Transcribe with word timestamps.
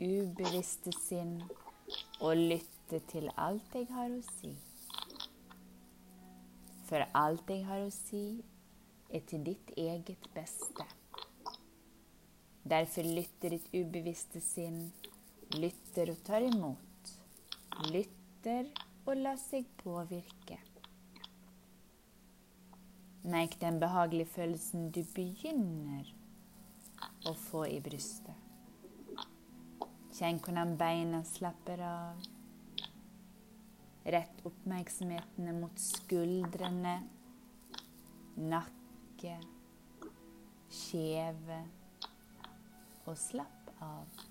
ubevisste 0.00 0.92
sinn 0.94 1.40
og 2.20 2.36
lytte 2.36 3.00
til 3.10 3.28
alt 3.36 3.74
jeg 3.74 3.88
har 3.90 4.12
å 4.14 4.20
si. 4.38 4.52
For 6.88 7.04
alt 7.18 7.50
jeg 7.50 7.66
har 7.68 7.82
å 7.84 7.90
si, 7.92 8.22
er 9.10 9.24
til 9.28 9.44
ditt 9.44 9.72
eget 9.76 10.28
beste. 10.34 10.86
Derfor 12.68 13.06
lytter 13.08 13.56
ditt 13.56 13.68
ubevisste 13.72 14.40
sinn, 14.44 14.90
lytter 15.56 16.12
og 16.12 16.22
tar 16.24 16.44
imot. 16.44 17.12
Lytter 17.88 18.68
og 19.08 19.14
lar 19.16 19.38
seg 19.40 19.68
påvirke. 19.80 20.58
Merk 23.28 23.56
den 23.60 23.80
behagelige 23.80 24.30
følelsen 24.36 24.90
du 24.92 25.02
begynner 25.14 26.12
å 27.28 27.34
få 27.48 27.64
i 27.68 27.80
brystet. 27.84 28.27
Kjenn 30.18 30.40
hvordan 30.42 30.72
beina 30.74 31.20
slapper 31.22 31.78
av. 31.86 32.24
Rett 34.10 34.40
oppmerksomhetene 34.48 35.52
mot 35.54 35.78
skuldrene, 35.78 36.94
nakke, 38.50 39.36
kjeve 40.74 41.60
og 43.04 43.14
slapp 43.14 43.70
av. 43.84 44.26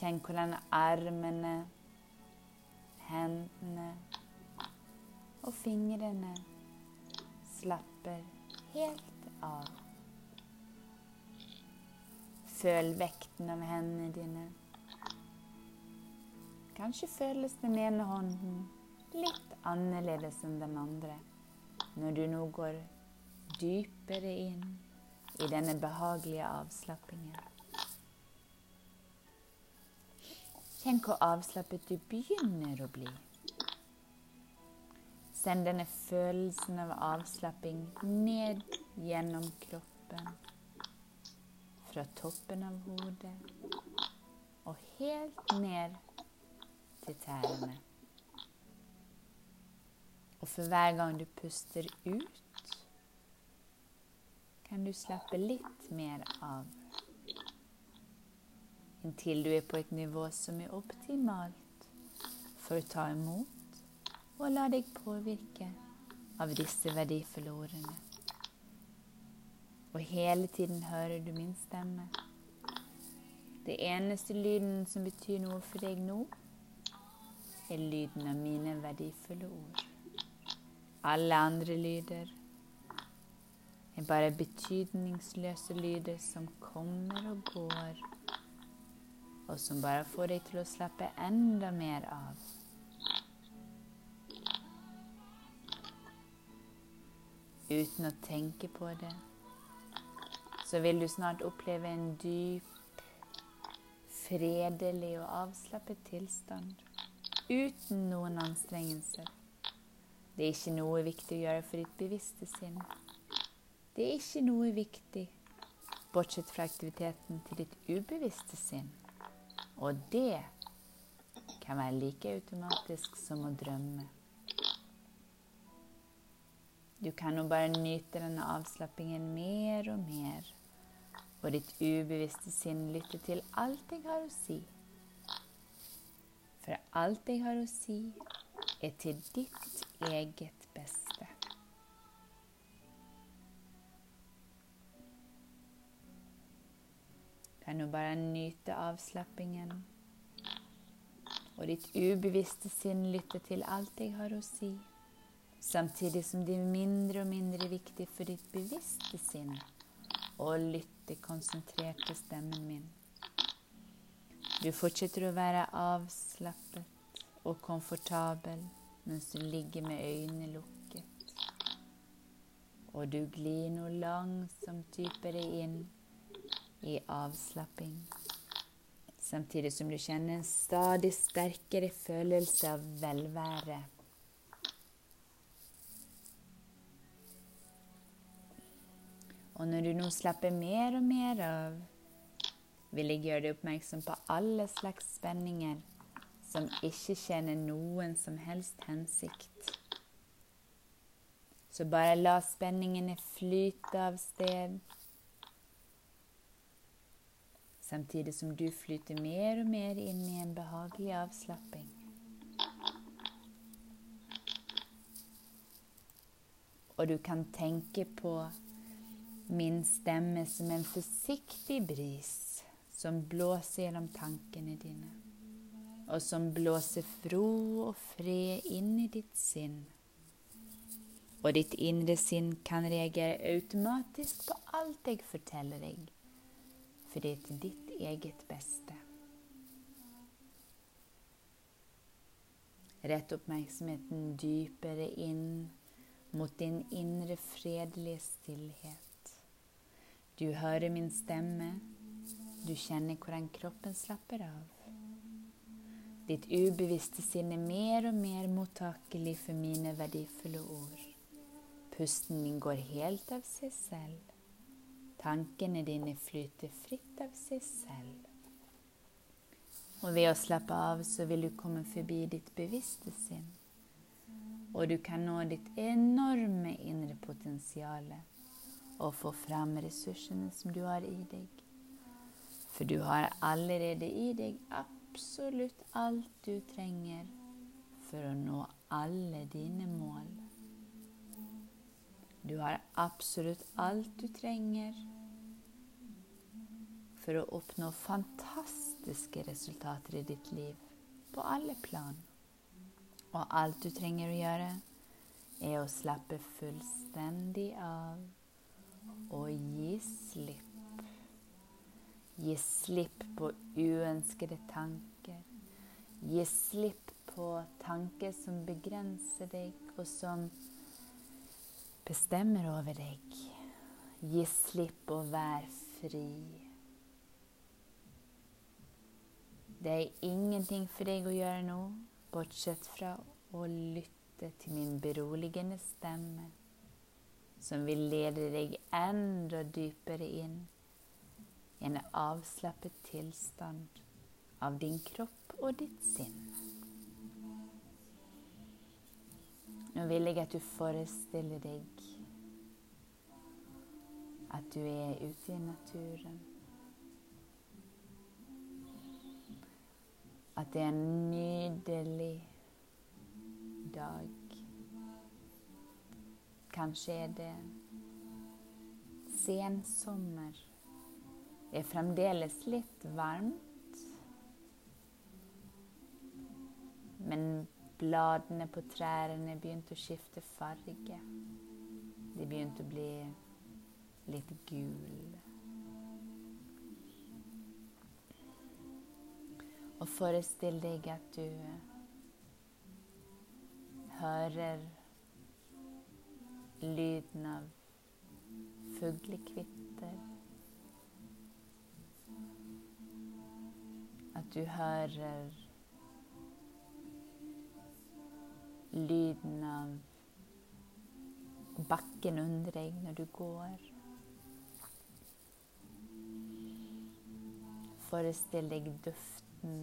Kjenn 0.00 0.18
hvordan 0.26 0.58
armene, 0.74 1.56
hendene 3.06 3.90
og 5.46 5.52
fingrene 5.62 6.34
slapper 7.60 8.24
helt 8.74 9.34
av. 9.46 9.85
Føl 12.56 12.94
vekten 12.96 13.50
av 13.52 13.60
hendene 13.68 14.08
dine. 14.14 14.46
Kanskje 16.76 17.08
føles 17.08 17.56
den 17.60 17.76
ene 17.80 18.04
hånden 18.08 18.62
litt 19.16 19.52
annerledes 19.68 20.38
enn 20.44 20.56
den 20.62 20.76
andre 20.80 21.18
når 22.00 22.16
du 22.16 22.22
nå 22.32 22.40
går 22.56 22.78
dypere 23.60 24.32
inn 24.46 24.64
i 25.40 25.50
denne 25.52 25.76
behagelige 25.80 26.48
avslappingen. 26.48 27.36
Kjenn 30.80 31.04
hvor 31.04 31.20
avslappet 31.24 31.88
du 31.92 31.96
begynner 32.08 32.84
å 32.84 32.90
bli. 32.96 33.08
Send 35.36 35.68
denne 35.68 35.84
følelsen 36.08 36.80
av 36.84 36.96
avslapping 37.12 37.84
ned 38.02 38.64
gjennom 39.04 39.44
kroppen 39.68 40.36
fra 41.96 42.04
toppen 42.04 42.60
av 42.60 42.74
hodet 42.84 43.30
og 44.68 44.80
helt 44.98 45.52
ned 45.62 45.94
til 47.06 47.14
tærne. 47.22 47.70
Og 50.42 50.44
for 50.44 50.68
hver 50.68 50.92
gang 50.98 51.16
du 51.16 51.24
puster 51.40 51.88
ut, 52.04 52.42
kan 54.68 54.84
du 54.84 54.92
slappe 54.92 55.40
litt 55.40 55.88
mer 55.88 56.20
av. 56.44 56.68
Inntil 59.00 59.40
du 59.46 59.54
er 59.56 59.64
på 59.64 59.80
et 59.80 59.94
nivå 59.96 60.26
som 60.36 60.60
er 60.60 60.74
optimalt 60.76 61.88
for 62.66 62.76
å 62.76 62.90
ta 62.92 63.08
imot 63.14 63.80
og 64.36 64.50
la 64.52 64.68
deg 64.68 64.92
påvirke 65.00 65.70
av 66.44 66.52
disse 66.60 66.92
verdifulle 66.92 67.56
ordene. 67.56 68.05
Og 69.96 70.02
hele 70.02 70.46
tiden 70.46 70.82
hører 70.82 71.24
du 71.24 71.32
min 71.32 71.54
stemme. 71.54 72.08
Det 73.66 73.76
eneste 73.78 74.34
lyden 74.34 74.86
som 74.86 75.04
betyr 75.04 75.38
noe 75.40 75.56
for 75.64 75.80
deg 75.80 75.96
nå, 76.04 76.18
er 77.72 77.80
lyden 77.80 78.26
av 78.28 78.34
mine 78.36 78.74
verdifulle 78.82 79.48
ord. 79.48 79.80
Alle 81.00 81.38
andre 81.46 81.76
lyder 81.80 82.28
er 83.96 84.04
bare 84.10 84.34
betydningsløse 84.36 85.76
lyder 85.78 86.18
som 86.20 86.48
kommer 86.60 87.30
og 87.30 87.40
går, 87.54 88.02
og 89.48 89.56
som 89.60 89.80
bare 89.80 90.04
får 90.10 90.34
deg 90.34 90.42
til 90.50 90.60
å 90.60 90.66
slappe 90.74 91.08
enda 91.28 91.70
mer 91.78 92.04
av. 92.18 92.44
Uten 97.72 98.10
å 98.10 98.12
tenke 98.28 98.68
på 98.76 98.92
det 99.00 99.14
så 100.66 100.80
vil 100.82 100.98
du 101.00 101.06
snart 101.08 101.44
oppleve 101.46 101.88
en 101.88 102.16
dyp, 102.18 102.66
fredelig 104.26 105.12
og 105.20 105.28
avslappet 105.44 106.00
tilstand 106.08 106.74
uten 107.46 108.08
noen 108.10 108.40
anstrengelser. 108.42 109.28
Det 110.34 110.48
er 110.48 110.50
ikke 110.50 110.74
noe 110.74 111.04
viktig 111.06 111.38
å 111.38 111.44
gjøre 111.44 111.62
for 111.68 111.80
ditt 111.80 111.94
bevisste 112.00 112.48
sinn. 112.56 112.80
Det 113.94 114.02
er 114.04 114.18
ikke 114.18 114.42
noe 114.44 114.72
viktig 114.74 115.22
bortsett 116.12 116.50
fra 116.50 116.66
aktiviteten 116.66 117.40
til 117.46 117.62
ditt 117.62 117.78
ubevisste 117.86 118.58
sinn. 118.58 118.90
Og 119.78 120.02
det 120.10 120.42
kan 121.62 121.78
være 121.78 122.00
like 122.00 122.34
automatisk 122.40 123.16
som 123.20 123.46
å 123.46 123.54
drømme. 123.54 124.10
Du 126.98 127.12
kan 127.12 127.36
nå 127.36 127.46
bare 127.46 127.70
nyte 127.70 128.18
denne 128.18 128.44
avslappingen 128.56 129.30
mer 129.36 129.92
og 129.92 130.04
mer 130.08 130.55
og 131.42 131.52
ditt 131.54 131.72
ubevisste 131.80 132.50
sinn 132.50 132.88
lytter 132.94 133.20
til 133.26 133.42
alt 133.60 133.92
jeg 133.92 134.02
har 134.06 134.24
å 134.24 134.32
si. 134.32 134.60
For 136.64 136.80
alt 136.98 137.28
jeg 137.30 137.42
har 137.44 137.60
å 137.60 137.66
si, 137.70 137.98
er 138.82 138.94
til 138.98 139.20
ditt 139.34 139.84
eget 140.08 140.66
beste. 140.74 141.28
Kan 147.66 147.82
du 147.82 147.86
bare 147.90 148.14
nyte 148.18 148.74
avslappingen, 148.78 149.72
og 151.56 151.64
ditt 151.70 151.86
ubevisste 151.94 152.70
sinn 152.70 153.06
lytter 153.14 153.42
til 153.46 153.64
alt 153.66 154.02
jeg 154.02 154.12
har 154.18 154.34
å 154.36 154.42
si, 154.44 154.70
samtidig 155.62 156.24
som 156.26 156.44
det 156.46 156.58
er 156.58 156.68
mindre 156.68 157.24
og 157.24 157.30
mindre 157.30 157.70
viktig 157.70 158.06
for 158.12 158.28
ditt 158.28 158.44
bevisste 158.52 159.18
sinn 159.18 159.54
å 160.38 160.52
lytte 160.60 160.95
alltid 161.06 161.22
konsentrert 161.22 162.00
til 162.06 162.16
stemmen 162.16 162.66
min. 162.66 162.86
Du 164.58 164.72
fortsetter 164.74 165.28
å 165.28 165.34
være 165.36 165.68
avslappet 165.70 167.20
og 167.46 167.60
komfortabel 167.62 168.64
mens 169.06 169.28
du 169.30 169.38
ligger 169.38 169.86
med 169.86 170.02
øynene 170.02 170.48
lukket. 170.56 171.04
Og 172.96 173.06
du 173.12 173.20
glir 173.30 173.70
nå 173.70 173.86
langsomt 174.00 174.96
dypere 174.96 175.44
inn 175.62 175.84
i 176.82 176.98
avslapping, 177.06 177.94
samtidig 179.20 179.70
som 179.72 179.90
du 179.90 179.98
kjenner 179.98 180.40
en 180.40 180.48
stadig 180.48 181.12
sterkere 181.14 181.92
følelse 181.94 182.72
av 182.72 182.82
velvære. 182.98 183.84
Og 189.56 189.68
når 189.68 189.86
du 189.86 189.92
nå 189.96 190.08
slapper 190.12 190.52
mer 190.52 190.98
og 190.98 191.04
mer 191.04 191.40
av, 191.40 191.76
vil 192.96 193.12
jeg 193.12 193.22
gjøre 193.24 193.44
deg 193.46 193.54
oppmerksom 193.56 194.02
på 194.04 194.16
alle 194.32 194.66
slags 194.68 195.08
spenninger 195.16 195.78
som 196.46 196.68
ikke 196.84 197.16
tjener 197.16 197.56
noen 197.58 198.14
som 198.20 198.36
helst 198.38 198.84
hensikt. 198.86 199.72
Så 201.72 201.84
bare 201.88 202.14
la 202.16 202.36
spenningene 202.44 203.16
flyte 203.34 204.00
av 204.00 204.20
sted, 204.20 204.76
samtidig 207.84 208.32
som 208.34 208.54
du 208.56 208.68
flyter 208.72 209.20
mer 209.20 209.60
og 209.62 209.72
mer 209.72 209.98
inn 210.00 210.22
i 210.24 210.38
en 210.42 210.54
behagelig 210.56 211.12
avslapping. 211.16 211.90
Og 216.96 217.08
du 217.08 217.18
kan 217.20 217.44
tenke 217.52 218.06
på 218.16 218.38
Min 219.48 219.84
stemme 219.84 220.46
som 220.46 220.70
en 220.70 220.84
forsiktig 220.84 221.86
bris 221.86 222.64
som 222.90 223.20
blåser 223.28 223.82
gjennom 223.84 224.08
tankene 224.08 224.74
dine, 224.80 225.10
og 226.08 226.18
som 226.22 226.48
blåser 226.54 227.06
fro 227.20 227.44
og 227.84 228.00
fred 228.16 228.66
inn 228.74 228.96
i 229.04 229.06
ditt 229.12 229.38
sinn. 229.38 229.84
Og 231.44 231.54
ditt 231.54 231.76
indre 231.78 232.16
sinn 232.18 232.56
kan 232.66 232.88
reagere 232.90 233.38
automatisk 233.54 234.48
på 234.48 234.58
alt 234.80 235.12
jeg 235.12 235.22
forteller 235.30 235.78
deg, 235.84 236.10
for 237.12 237.22
det 237.22 237.36
er 237.36 237.46
til 237.46 237.64
ditt 237.68 237.96
eget 238.00 238.46
beste. 238.50 238.98
Rett 243.06 243.30
oppmerksomheten 243.36 244.32
dypere 244.42 245.06
inn 245.22 245.68
mot 246.34 246.58
din 246.58 246.80
indre 246.90 247.38
fredelige 247.52 248.24
stillhet. 248.24 249.05
Du 250.36 250.50
hører 250.52 250.90
min 250.92 251.06
stemme, 251.08 251.70
du 252.66 252.74
kjenner 252.76 253.16
hvordan 253.16 253.46
kroppen 253.54 253.94
slapper 253.96 254.42
av. 254.44 254.66
Ditt 256.28 256.44
ubevisste 256.50 257.24
sinn 257.24 257.54
er 257.54 257.62
mer 257.62 258.10
og 258.10 258.18
mer 258.18 258.44
mottakelig 258.52 259.32
for 259.46 259.56
mine 259.56 259.94
verdifulle 259.96 260.60
ord. 260.60 261.06
Pusten 261.96 262.44
din 262.44 262.60
går 262.60 262.82
helt 262.90 263.32
av 263.32 263.48
seg 263.48 263.72
selv. 263.72 264.36
Tankene 265.24 265.86
dine 265.88 266.12
flyter 266.26 266.74
fritt 266.82 267.24
av 267.24 267.32
seg 267.46 267.64
selv. 267.64 268.28
Og 270.04 270.12
ved 270.12 270.28
å 270.34 270.36
slappe 270.36 270.84
av 270.92 271.00
så 271.08 271.24
vil 271.32 271.48
du 271.48 271.50
komme 271.56 271.86
forbi 271.96 272.26
ditt 272.36 272.52
bevisste 272.60 273.16
sinn. 273.24 273.48
Og 274.76 274.84
du 274.92 274.98
kan 275.00 275.24
nå 275.24 275.40
ditt 275.48 275.72
enorme 275.80 276.76
indre 276.84 277.16
potensial 277.24 278.12
og 278.98 279.14
få 279.14 279.32
fram 279.36 279.76
ressursene 279.84 280.50
som 280.54 280.72
du 280.72 280.82
har 280.86 281.04
i 281.04 281.16
deg. 281.30 281.62
For 282.76 282.84
du 282.84 282.98
har 283.04 283.30
allerede 283.44 284.08
i 284.08 284.32
deg 284.36 284.58
absolutt 284.70 285.82
alt 285.96 286.32
du 286.44 286.60
trenger 286.74 287.24
for 288.08 288.20
å 288.20 288.34
nå 288.36 288.64
alle 288.92 289.44
dine 289.52 289.88
mål. 289.90 290.28
Du 292.46 292.58
har 292.60 292.78
absolutt 292.94 293.64
alt 293.82 294.12
du 294.20 294.28
trenger 294.30 294.94
for 297.24 297.40
å 297.40 297.48
oppnå 297.58 297.88
fantastiske 297.90 299.42
resultater 299.48 300.20
i 300.20 300.26
ditt 300.28 300.52
liv 300.54 300.76
på 301.34 301.42
alle 301.42 301.74
plan. 301.82 302.14
Og 303.32 303.42
alt 303.50 303.82
du 303.82 303.90
trenger 303.90 304.30
å 304.30 304.38
gjøre, 304.38 304.68
er 305.64 305.80
å 305.80 305.88
slappe 305.90 306.38
fullstendig 306.58 307.72
av 307.82 308.20
og 309.30 309.50
gi 309.50 309.96
slipp. 310.04 311.02
Gi 312.36 312.56
slipp 312.60 313.24
på 313.38 313.50
uønskede 313.76 314.58
tanker. 314.72 315.40
Gi 316.26 316.44
slipp 316.48 317.12
på 317.30 317.48
tanker 317.82 318.32
som 318.36 318.62
begrenser 318.68 319.48
deg, 319.52 319.72
og 319.96 320.06
som 320.08 320.46
bestemmer 322.06 322.68
over 322.74 322.96
deg. 322.96 323.40
Gi 324.20 324.44
slipp 324.48 325.10
og 325.12 325.30
vær 325.32 325.66
fri. 325.96 326.28
Det 329.80 329.92
er 329.92 330.24
ingenting 330.24 330.86
for 330.90 331.08
deg 331.08 331.26
å 331.28 331.34
gjøre 331.34 331.64
nå, 331.66 331.80
bortsett 332.32 332.88
fra 332.96 333.14
å 333.54 333.66
lytte 333.68 334.50
til 334.60 334.72
min 334.76 334.96
beroligende 335.00 335.76
stemme, 335.78 336.48
som 337.66 337.86
vil 337.88 338.06
lede 338.12 338.48
deg 338.54 338.76
enda 338.94 339.64
dypere 339.78 340.28
inn 340.42 340.56
i 341.80 341.88
en 341.88 341.98
avslappet 342.16 343.02
tilstand 343.10 344.00
av 344.64 344.78
din 344.82 344.98
kropp 345.10 345.56
og 345.58 345.76
ditt 345.82 346.08
sinn. 346.14 346.40
Nå 349.96 350.04
vil 350.10 350.28
jeg 350.30 350.42
at 350.44 350.52
du 350.52 350.60
forestiller 350.76 351.62
deg 351.64 352.04
at 354.56 354.68
du 354.72 354.84
er 354.86 355.16
ute 355.20 355.56
i 355.56 355.64
naturen. 355.64 356.44
at 360.56 360.66
det 360.72 360.82
er 360.82 360.88
en 360.88 361.30
nydelig 361.30 362.48
dag. 363.94 364.45
Kanskje 366.76 367.12
er 367.12 367.30
det 367.32 367.52
sensommer. 369.32 370.58
Det 371.70 371.78
er 371.80 371.86
fremdeles 371.88 372.56
litt 372.68 373.06
varmt. 373.16 374.02
Men 377.18 377.64
bladene 377.96 378.66
på 378.68 378.82
trærne 378.92 379.54
begynte 379.56 379.96
å 379.96 380.00
skifte 380.02 380.42
farge. 380.58 381.16
De 382.36 382.44
begynte 382.44 382.84
å 382.84 382.90
bli 382.90 383.08
litt 384.34 384.52
gule. 384.68 385.40
Og 389.96 390.04
forestill 390.12 390.76
deg 390.84 391.08
at 391.08 391.40
du 391.40 391.48
hører 394.20 394.84
lyden 396.86 397.46
av 397.46 397.62
fuglekvitter. 398.98 400.18
At 404.36 404.44
du 404.54 404.64
hører 404.64 405.50
lyden 408.92 409.64
av 409.64 409.98
bakken 411.88 412.38
under 412.38 412.72
deg 412.78 412.96
når 413.04 413.18
du 413.18 413.24
går. 413.36 413.86
Forestill 418.06 418.70
deg 418.70 418.92
duften 419.04 419.78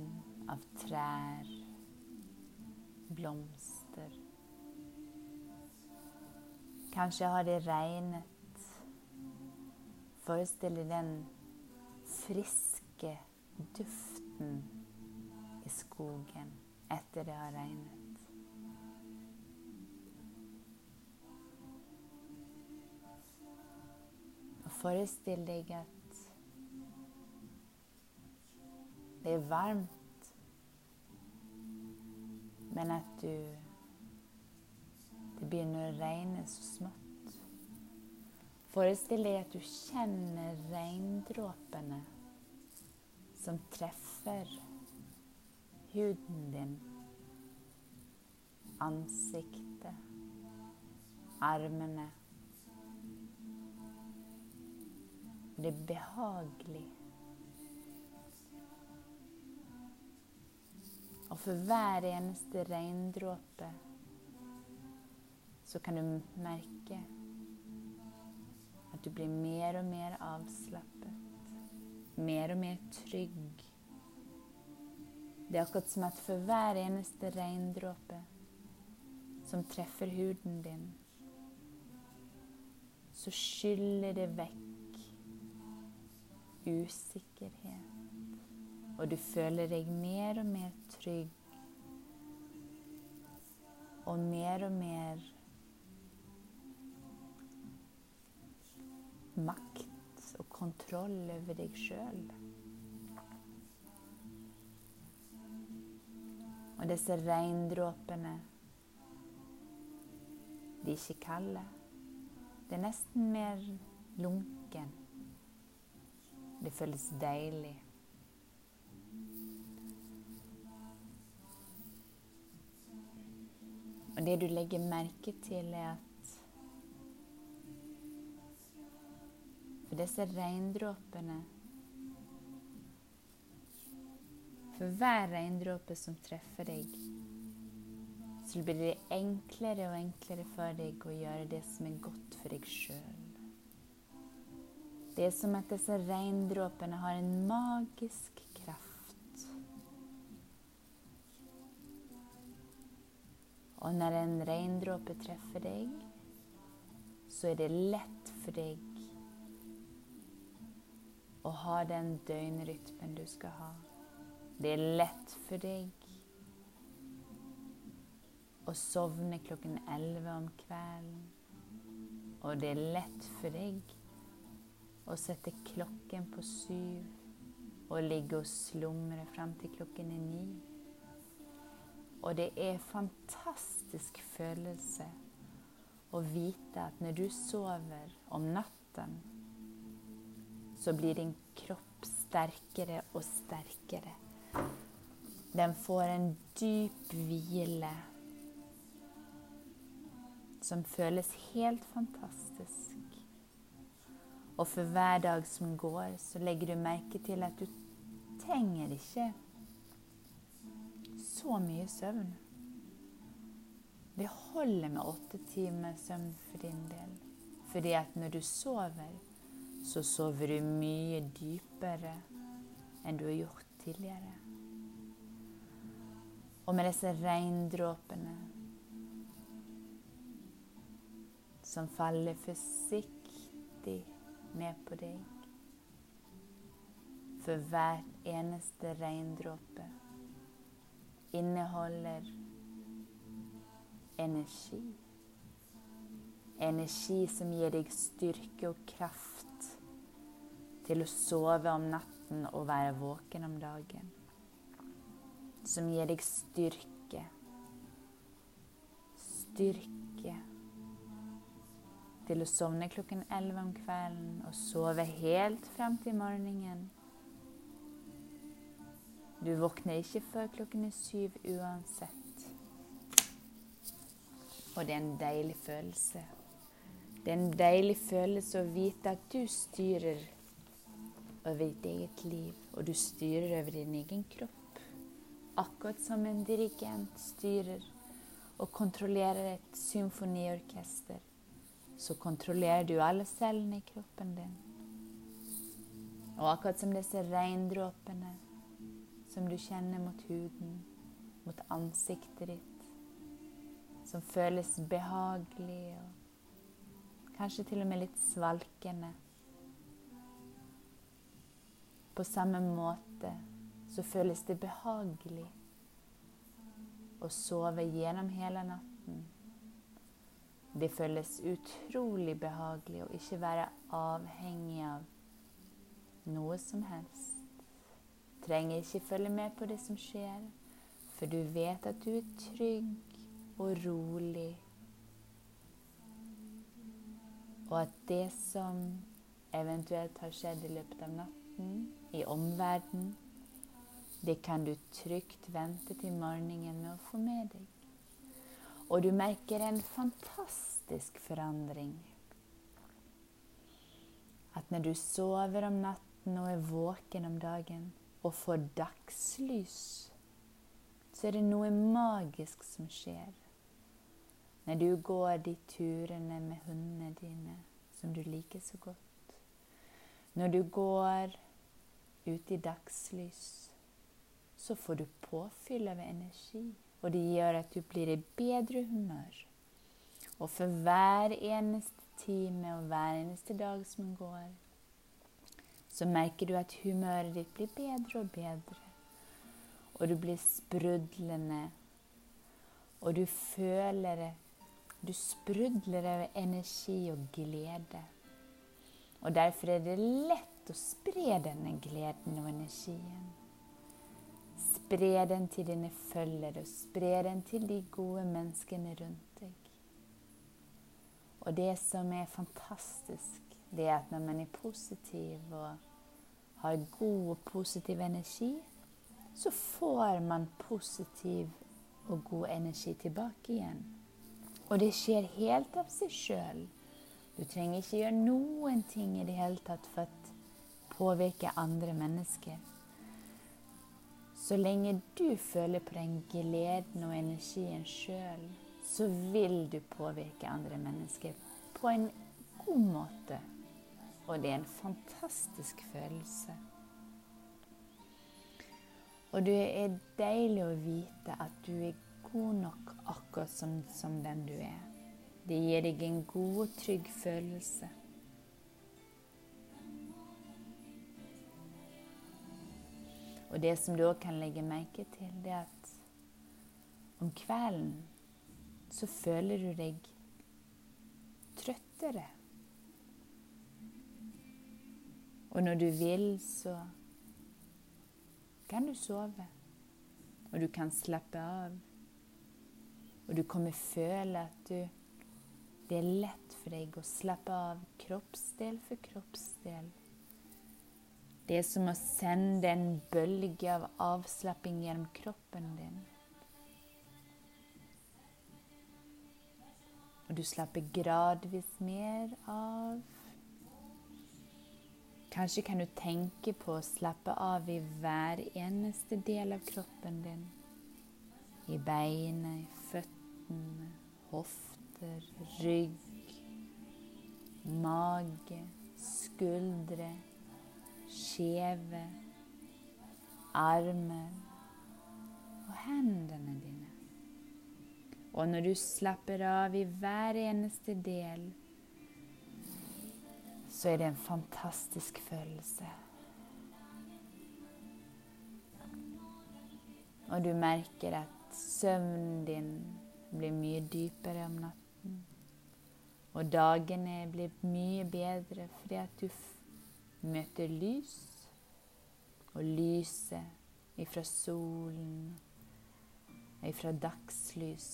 av 0.49 0.63
trær, 0.85 1.55
blomster. 3.13 3.82
Kanskje 6.93 7.25
har 7.25 7.43
det 7.43 7.67
regnet. 7.67 8.67
Forestill 10.23 10.77
deg 10.77 10.89
den 10.89 11.25
friske 12.05 13.17
duften 13.77 14.63
i 15.65 15.69
skogen 15.69 16.53
etter 16.93 17.25
det 17.25 17.33
har 17.33 17.51
regnet. 17.57 18.21
Og 24.65 24.71
forestill 24.71 25.47
deg 25.47 25.73
at 25.81 25.89
Det 29.23 29.33
er 29.33 29.37
varmt, 29.47 30.33
men 32.75 32.91
at 32.91 33.21
du 33.21 33.62
Det 35.43 35.49
begynner 35.51 35.89
å 35.89 35.95
regne 35.97 36.41
så 36.47 36.61
smått. 36.63 37.31
Forestill 38.71 39.25
deg 39.27 39.41
at 39.41 39.51
du 39.51 39.57
kjenner 39.59 40.61
regndråpene 40.69 41.97
som 43.41 43.57
treffer 43.75 44.47
huden 45.91 46.47
din, 46.55 46.71
ansiktet, 48.87 49.99
armene. 51.43 52.07
Det 55.59 55.73
er 55.75 55.87
behagelig. 55.91 56.85
Og 61.33 61.35
for 61.35 61.67
hver 61.67 62.13
eneste 62.15 62.63
regndråpe 62.71 63.75
så 65.73 65.79
kan 65.81 65.97
du 65.97 66.01
merke 66.37 66.99
at 68.93 68.99
du 69.01 69.09
blir 69.09 69.29
mer 69.29 69.79
og 69.79 69.87
mer 69.89 70.17
avslappet. 70.21 71.15
Mer 72.15 72.53
og 72.53 72.59
mer 72.61 72.77
trygg. 72.93 73.63
Det 75.49 75.57
er 75.57 75.63
akkurat 75.63 75.89
som 75.89 76.05
at 76.05 76.19
for 76.27 76.45
hver 76.45 76.77
eneste 76.83 77.31
regndråpe 77.33 78.19
som 79.49 79.65
treffer 79.69 80.13
huden 80.13 80.61
din, 80.61 80.85
så 83.13 83.33
skyller 83.33 84.13
det 84.17 84.29
vekk 84.37 85.01
usikkerhet 86.69 87.93
og 88.97 89.09
du 89.11 89.17
føler 89.17 89.67
deg 89.71 89.87
mer 89.89 90.39
og 90.39 90.45
mer 90.47 90.73
trygg. 90.93 91.31
Og 94.05 94.19
mer 94.19 94.65
og 94.67 94.71
mer 94.75 95.23
makt 99.35 100.35
og 100.39 100.49
kontroll 100.49 101.15
over 101.33 101.57
deg 101.57 101.77
sjøl. 101.77 102.23
Og 106.77 106.89
disse 106.89 107.15
regndråpene 107.21 108.33
De 110.83 110.91
er 110.91 110.97
ikke 110.99 111.21
kalde. 111.23 111.61
Det 112.67 112.75
er 112.75 112.81
nesten 112.83 113.29
mer 113.31 113.61
lunken. 114.19 114.89
Det 116.63 116.73
føles 116.75 117.05
deilig. 117.21 117.75
Og 124.17 124.25
det 124.25 124.41
du 124.41 124.45
legger 124.51 124.83
merke 124.89 125.33
til, 125.45 125.71
er 125.73 125.93
at 125.93 126.12
For 129.93 129.99
disse 130.01 130.25
regndråpene 130.25 131.35
For 134.73 134.93
hver 134.97 135.27
regndråpe 135.29 135.93
som 135.93 136.15
treffer 136.25 136.65
deg, 136.65 136.95
så 138.49 138.63
blir 138.65 138.79
det 138.79 138.95
enklere 139.13 139.91
og 139.91 139.97
enklere 139.99 140.47
for 140.55 140.73
deg 140.79 141.05
å 141.05 141.13
gjøre 141.13 141.43
det 141.51 141.59
som 141.67 141.85
er 141.85 141.99
godt 142.07 142.37
for 142.39 142.55
deg 142.55 142.65
sjøl. 142.65 143.19
Det 145.13 145.27
er 145.27 145.35
som 145.37 145.53
at 145.59 145.69
disse 145.69 145.99
regndråpene 146.07 146.97
har 147.03 147.19
en 147.19 147.29
magisk 147.51 148.41
kraft. 148.63 149.45
Og 153.83 153.93
når 154.01 154.17
en 154.23 154.35
regndråpe 154.49 155.19
treffer 155.21 155.67
deg, 155.69 155.93
så 157.29 157.53
er 157.53 157.61
det 157.61 157.69
lett 157.93 158.33
for 158.41 158.57
deg 158.57 158.92
å 161.43 161.51
ha 161.63 161.83
den 161.87 162.17
døgnrytmen 162.27 163.15
du 163.17 163.25
skal 163.27 163.55
ha. 163.59 163.71
Det 164.59 164.73
er 164.73 164.83
lett 164.99 165.33
for 165.47 165.59
deg 165.59 166.07
å 168.69 168.75
sovne 168.77 169.41
klokken 169.43 169.79
elleve 169.91 170.37
om 170.39 170.47
kvelden. 170.61 171.23
Og 172.43 172.59
det 172.59 172.73
er 172.73 172.85
lett 172.95 173.27
for 173.39 173.55
deg 173.55 173.95
å 175.07 175.15
sette 175.19 175.51
klokken 175.67 176.29
på 176.31 176.43
syv 176.47 177.91
og 177.93 178.05
ligge 178.07 178.39
og 178.39 178.47
slumre 178.47 179.25
fram 179.33 179.53
til 179.59 179.71
klokken 179.75 180.11
er 180.15 180.23
ni. 180.23 180.45
Og 182.23 182.37
det 182.39 182.49
er 182.55 182.77
en 182.77 182.85
fantastisk 182.87 184.19
følelse 184.33 185.09
å 186.15 186.21
vite 186.23 186.87
at 186.87 187.03
når 187.03 187.17
du 187.19 187.25
sover 187.35 188.15
om 188.31 188.47
natten, 188.55 189.17
så 190.83 190.93
blir 190.93 191.15
din 191.15 191.35
kropp 191.55 192.05
sterkere 192.05 193.01
og 193.13 193.23
sterkere. 193.23 194.15
Den 195.53 195.75
får 195.75 196.03
en 196.03 196.27
dyp 196.59 197.13
hvile 197.13 197.91
som 200.63 200.83
føles 200.83 201.29
helt 201.53 201.85
fantastisk. 201.93 202.99
Og 204.57 204.67
for 204.67 204.83
hver 204.83 205.17
dag 205.23 205.47
som 205.47 205.77
går, 205.77 206.17
så 206.19 206.39
legger 206.39 206.73
du 206.73 206.81
merke 206.83 207.19
til 207.23 207.43
at 207.43 207.55
du 207.59 207.65
trenger 208.43 208.91
ikke 208.91 209.31
så 211.23 211.59
mye 211.63 211.87
søvn. 211.87 212.33
Det 214.17 214.27
holder 214.27 214.89
med 214.89 215.05
åtte 215.05 215.39
timer 215.53 215.95
søvn 215.97 216.33
for 216.49 216.61
din 216.61 216.83
del. 216.91 217.15
Fordi 217.71 217.95
at 217.97 218.15
når 218.15 218.35
du 218.35 218.41
sover, 218.41 219.13
så 219.83 220.03
sover 220.03 220.47
du 220.55 220.71
mye 220.79 221.19
dypere 221.35 222.15
enn 223.03 223.19
du 223.19 223.25
har 223.27 223.35
gjort 223.35 223.69
tidligere. 223.83 224.33
Og 226.63 226.75
med 226.75 226.87
disse 226.87 227.11
regndråpene 227.19 228.37
som 231.67 231.89
faller 231.97 232.37
forsiktig 232.45 233.99
ned 234.55 234.79
på 234.87 234.95
deg 234.99 235.29
For 237.43 237.59
hver 237.67 238.03
eneste 238.29 238.93
regndråpe 239.01 239.87
inneholder 241.35 242.29
energi. 244.23 244.83
Energi 246.63 247.25
som 247.27 247.51
gir 247.51 247.73
deg 247.73 247.89
styrke 247.91 248.69
og 248.69 248.85
kraft 248.87 249.72
til 250.87 251.03
å 251.03 251.09
sove 251.09 251.71
om 251.71 251.89
natten 251.93 252.47
og 252.51 252.67
være 252.67 252.95
våken 252.99 253.47
om 253.47 253.59
dagen. 253.61 254.09
Som 255.63 255.91
gir 255.93 256.09
deg 256.09 256.23
styrke. 256.25 257.23
Styrke 259.19 260.35
til 262.27 262.43
å 262.43 262.47
sovne 262.47 262.87
klokken 262.91 263.23
elleve 263.35 263.63
om 263.63 263.71
kvelden 263.75 264.43
og 264.47 264.55
sove 264.55 265.05
helt 265.19 265.65
frem 265.75 265.97
til 266.03 266.15
morgenen. 266.19 266.85
Du 269.43 269.51
våkner 269.59 269.99
ikke 269.99 270.23
før 270.31 270.51
klokken 270.55 270.85
er 270.87 270.95
syv 270.95 271.35
uansett. 271.43 272.45
Og 274.73 274.87
det 274.87 274.95
er 274.95 275.01
en 275.01 275.17
deilig 275.19 275.57
følelse. 275.65 276.23
Det 277.23 277.31
er 277.31 277.37
en 277.37 277.57
deilig 277.59 277.97
følelse 278.07 278.63
å 278.63 278.71
vite 278.71 279.11
at 279.13 279.27
du 279.31 279.43
styrer 279.51 280.23
over 281.45 281.59
ditt 281.59 281.85
eget 281.85 282.23
liv, 282.25 282.53
og 282.73 282.87
du 282.87 282.93
styrer 282.93 283.57
over 283.59 283.71
din 283.75 283.95
egen 283.99 284.23
kropp. 284.31 284.79
Akkurat 285.57 285.99
som 286.01 286.25
en 286.25 286.43
dirigent 286.47 287.19
styrer 287.19 287.83
og 288.57 288.71
kontrollerer 288.71 289.53
et 289.53 289.77
symfoniorkester, 289.77 291.19
så 291.97 292.15
kontrollerer 292.19 292.87
du 292.87 292.95
alle 293.01 293.25
cellene 293.25 293.81
i 293.81 293.85
kroppen 293.93 294.33
din. 294.37 294.55
Og 296.37 296.47
akkurat 296.51 296.79
som 296.79 296.93
disse 296.95 297.21
regndråpene 297.29 298.33
som 299.33 299.47
du 299.49 299.57
kjenner 299.57 300.01
mot 300.01 300.25
huden, 300.29 300.79
mot 301.43 301.59
ansiktet 301.73 302.47
ditt, 302.53 302.87
som 304.05 304.21
føles 304.21 304.75
behagelig 304.89 305.95
og 305.97 307.33
kanskje 307.37 307.65
til 307.69 307.81
og 307.83 307.89
med 307.89 308.03
litt 308.03 308.19
svalkende 308.21 309.09
på 312.15 312.23
samme 312.23 312.61
måte 312.61 313.33
så 313.93 314.03
føles 314.03 314.41
det 314.47 314.57
behagelig 314.61 315.47
å 317.23 317.29
sove 317.31 317.85
gjennom 317.85 318.29
hele 318.33 318.63
natten. 318.67 319.23
Det 320.73 320.89
føles 320.89 321.37
utrolig 321.45 322.33
behagelig 322.41 323.03
å 323.05 323.11
ikke 323.13 323.37
være 323.41 323.67
avhengig 323.93 324.81
av 324.87 325.05
noe 326.33 326.57
som 326.57 326.81
helst. 326.89 327.63
Trenger 328.43 328.81
ikke 328.81 329.05
følge 329.07 329.29
med 329.29 329.53
på 329.57 329.69
det 329.69 329.77
som 329.79 329.97
skjer, 329.99 330.41
for 331.15 331.29
du 331.29 331.39
vet 331.53 331.85
at 331.87 332.01
du 332.03 332.09
er 332.17 332.33
trygg 332.41 333.19
og 333.61 333.77
rolig. 333.85 334.51
Og 337.69 337.77
at 337.85 337.93
det 338.09 338.25
som 338.35 338.81
eventuelt 339.53 340.17
har 340.19 340.33
skjedd 340.33 340.65
i 340.65 340.73
løpet 340.73 341.05
av 341.05 341.13
natten, 341.21 341.77
i 342.13 342.23
omverdenen, 342.29 343.15
det 344.21 344.35
kan 344.45 344.63
du 344.63 344.75
trygt 344.91 345.49
vente 345.51 345.95
til 345.99 346.13
morgenen 346.15 346.77
med 346.79 346.93
å 346.93 347.01
få 347.09 347.19
med 347.19 347.49
deg. 347.51 347.65
Og 348.87 349.01
du 349.03 349.09
merker 349.11 349.63
en 349.65 349.81
fantastisk 349.83 351.17
forandring. 351.25 351.95
At 354.53 354.69
når 354.71 354.85
du 354.85 354.93
sover 354.95 355.67
om 355.67 355.81
natten 355.83 356.37
og 356.39 356.47
er 356.51 356.65
våken 356.69 357.27
om 357.27 357.39
dagen 357.41 357.89
og 358.21 358.35
får 358.37 358.67
dagslys, 358.77 359.77
så 361.13 361.27
er 361.27 361.39
det 361.39 361.45
noe 361.49 361.71
magisk 361.73 362.63
som 362.63 362.87
skjer. 362.87 363.33
Når 364.63 364.79
du 364.79 364.89
går 365.03 365.41
de 365.49 365.57
turene 365.67 366.39
med 366.39 366.61
hundene 366.69 367.11
dine 367.19 367.57
som 367.99 368.13
du 368.15 368.21
liker 368.23 368.61
så 368.63 368.77
godt. 368.77 369.35
Når 370.33 370.47
du 370.47 370.63
går 370.63 371.35
ute 372.25 372.55
i 372.55 372.57
dagslys, 372.57 373.71
så 374.57 374.75
får 374.75 374.95
du 374.95 375.05
påfyll 375.21 375.87
av 375.91 375.99
energi. 375.99 376.69
Og 377.03 377.11
det 377.11 377.23
gjør 377.35 377.59
at 377.59 377.73
du 377.75 377.81
blir 377.91 378.13
i 378.13 378.21
bedre 378.37 378.85
humør. 378.87 379.39
Og 380.39 380.49
for 380.49 380.71
hver 380.85 381.35
eneste 381.35 382.07
time 382.23 382.77
og 382.77 382.87
hver 382.91 383.17
eneste 383.19 383.57
dag 383.59 383.83
som 383.87 384.13
går, 384.15 384.47
så 385.93 386.07
merker 386.09 386.47
du 386.49 386.55
at 386.57 386.73
humøret 386.83 387.35
ditt 387.35 387.51
blir 387.57 387.69
bedre 387.75 388.23
og 388.23 388.31
bedre. 388.31 388.79
Og 389.99 390.07
du 390.09 390.15
blir 390.17 390.39
sprudlende. 390.41 391.67
Og 393.01 393.15
du 393.15 393.25
føler 393.25 394.15
det. 394.15 394.31
Du 395.03 395.11
sprudler 395.13 396.07
av 396.07 396.25
energi 396.39 397.11
og 397.11 397.27
glede. 397.35 398.01
Og 399.21 399.35
derfor 399.35 399.75
er 399.75 399.83
det 399.83 399.99
lett 399.99 400.52
å 400.71 400.75
spre 400.77 401.39
denne 401.43 401.75
gleden 401.83 402.39
og 402.39 402.49
energien. 402.49 403.31
Spre 404.63 405.25
den 405.29 405.47
til 405.51 405.67
dine 405.67 405.89
følgere, 406.11 406.65
spre 406.69 407.23
den 407.27 407.41
til 407.47 407.67
de 407.69 407.81
gode 407.91 408.25
menneskene 408.29 408.95
rundt 409.01 409.39
deg. 409.39 409.71
Og 411.43 411.57
det 411.57 411.73
som 411.81 412.11
er 412.15 412.29
fantastisk, 412.31 413.41
det 413.75 413.87
er 413.89 413.97
at 413.97 414.11
når 414.11 414.19
man 414.23 414.39
er 414.39 414.53
positiv 414.53 415.51
og 415.51 415.75
har 416.63 416.85
god 416.99 417.29
og 417.29 417.37
positiv 417.45 417.99
energi, 417.99 418.53
så 419.35 419.51
får 419.51 420.19
man 420.19 420.47
positiv 420.59 421.49
og 422.07 422.23
god 422.23 422.47
energi 422.49 422.93
tilbake 422.93 423.53
igjen. 423.53 423.83
Og 424.69 424.79
det 424.79 424.93
skjer 424.95 425.27
helt 425.35 425.75
av 425.77 425.89
seg 425.91 426.11
sjøl. 426.13 426.63
Du 427.37 427.43
trenger 427.49 427.81
ikke 427.81 427.97
gjøre 427.97 428.15
noen 428.15 428.83
ting 428.93 429.17
i 429.19 429.25
det 429.27 429.35
hele 429.35 429.59
tatt 429.65 429.87
for 429.93 430.05
å 430.05 430.22
påvirke 430.97 431.51
andre 431.55 431.93
mennesker. 431.93 432.57
Så 434.35 434.57
lenge 434.57 435.01
du 435.17 435.35
føler 435.39 435.79
på 435.79 435.95
den 435.95 436.17
gleden 436.31 437.03
og 437.03 437.15
energien 437.17 437.85
sjøl, 437.87 438.43
så 438.83 439.07
vil 439.07 439.69
du 439.71 439.79
påvirke 439.95 440.47
andre 440.47 440.77
mennesker 440.77 441.31
på 441.79 441.87
en 441.87 442.09
god 442.65 442.79
måte. 442.79 443.39
Og 444.27 444.39
det 444.39 444.51
er 444.51 444.55
en 444.55 444.65
fantastisk 444.65 445.83
følelse. 445.91 446.55
Og 449.31 449.45
det 449.45 449.61
er 449.79 449.95
deilig 450.19 450.63
å 450.65 450.75
vite 450.83 451.35
at 451.41 451.55
du 451.65 451.73
er 451.87 451.95
god 452.27 452.59
nok 452.61 452.93
akkurat 453.15 453.49
som, 453.49 453.79
som 453.89 454.19
den 454.23 454.45
du 454.45 454.53
er. 454.59 454.79
Det 455.47 455.57
gir 455.59 455.83
deg 455.83 456.03
en 456.05 456.21
god 456.27 456.59
og 456.67 456.77
trygg 456.77 457.09
følelse. 457.23 457.89
Og 463.53 463.61
det 463.61 463.75
som 463.77 463.97
du 463.97 464.01
òg 464.07 464.17
kan 464.23 464.39
legge 464.41 464.63
merke 464.65 465.05
til, 465.13 465.29
det 465.45 465.53
er 465.53 465.67
at 465.67 465.91
om 467.21 467.29
kvelden 467.37 467.99
så 468.93 469.07
føler 469.09 469.61
du 469.61 469.69
deg 469.77 470.09
trøttere. 471.61 472.25
Og 475.53 475.61
når 475.63 475.77
du 475.77 475.85
vil, 476.01 476.25
så 476.41 476.73
kan 478.69 478.89
du 478.89 478.95
sove. 478.97 479.45
Og 480.51 480.59
du 480.61 480.67
kan 480.73 480.89
slappe 480.91 481.37
av. 481.37 481.77
Og 483.27 483.37
du 483.37 483.43
kommer 483.45 483.71
føle 483.77 484.47
at 484.49 484.69
du 484.69 484.81
det 485.89 485.99
er 485.99 486.13
lett 486.23 486.53
for 486.61 486.73
deg 486.73 486.95
å 486.97 487.03
slappe 487.05 487.53
av 487.53 487.81
kroppsdel 488.01 488.79
for 488.87 489.01
kroppsdel. 489.03 489.91
Det 491.53 491.59
er 491.59 491.65
som 491.67 491.85
å 491.85 491.93
sende 491.93 492.65
en 492.65 492.95
bølge 493.13 493.67
av 493.69 493.83
avslapping 494.01 494.79
gjennom 494.81 495.05
kroppen 495.13 495.67
din. 495.77 495.99
Og 500.25 500.31
du 500.39 500.41
slapper 500.49 500.87
gradvis 500.95 501.69
mer 501.77 502.33
av. 502.49 502.97
Kanskje 505.37 505.65
kan 505.69 505.85
du 505.85 505.85
tenke 506.01 506.55
på 506.57 506.79
å 506.79 506.87
slappe 506.89 507.37
av 507.37 507.69
i 507.69 507.77
hver 508.01 508.41
eneste 508.57 509.21
del 509.29 509.53
av 509.53 509.61
kroppen 509.69 510.23
din. 510.25 510.43
I 511.69 511.77
beina, 511.77 512.57
i 512.63 512.83
føttene, 512.89 513.93
hofter, 514.33 515.31
rygg, 515.61 516.37
mage, 517.85 518.63
skuldre, 518.97 520.15
skjeve, 521.13 522.03
armer 523.53 524.29
og 525.67 525.75
hendene 525.85 526.55
dine. 526.61 526.89
Og 528.33 528.47
når 528.49 528.65
du 528.65 528.73
slapper 528.77 529.43
av 529.45 529.75
i 529.77 529.83
hver 529.85 530.39
eneste 530.41 530.95
del, 531.05 531.51
så 533.69 533.91
er 533.91 533.99
det 534.01 534.07
en 534.09 534.23
fantastisk 534.25 535.19
følelse. 535.27 535.89
Og 540.33 540.41
du 540.41 540.49
merker 540.57 541.19
at 541.19 541.53
søvnen 541.53 542.45
din 542.47 542.69
blir 543.33 543.53
mye 543.53 543.81
dypere 543.93 544.47
om 544.47 544.55
natten. 544.63 545.19
Og 546.33 546.49
dagene 546.49 547.27
blir 547.29 547.53
mye 547.61 548.05
bedre 548.09 548.65
fordi 548.79 548.97
at 548.97 549.21
du 549.21 549.27
møter 550.23 550.71
lys. 550.71 551.15
Og 552.53 552.63
lyset 552.63 553.97
ifra 553.97 554.21
solen, 554.25 555.39
ifra 556.65 556.91
dagslys, 556.93 557.87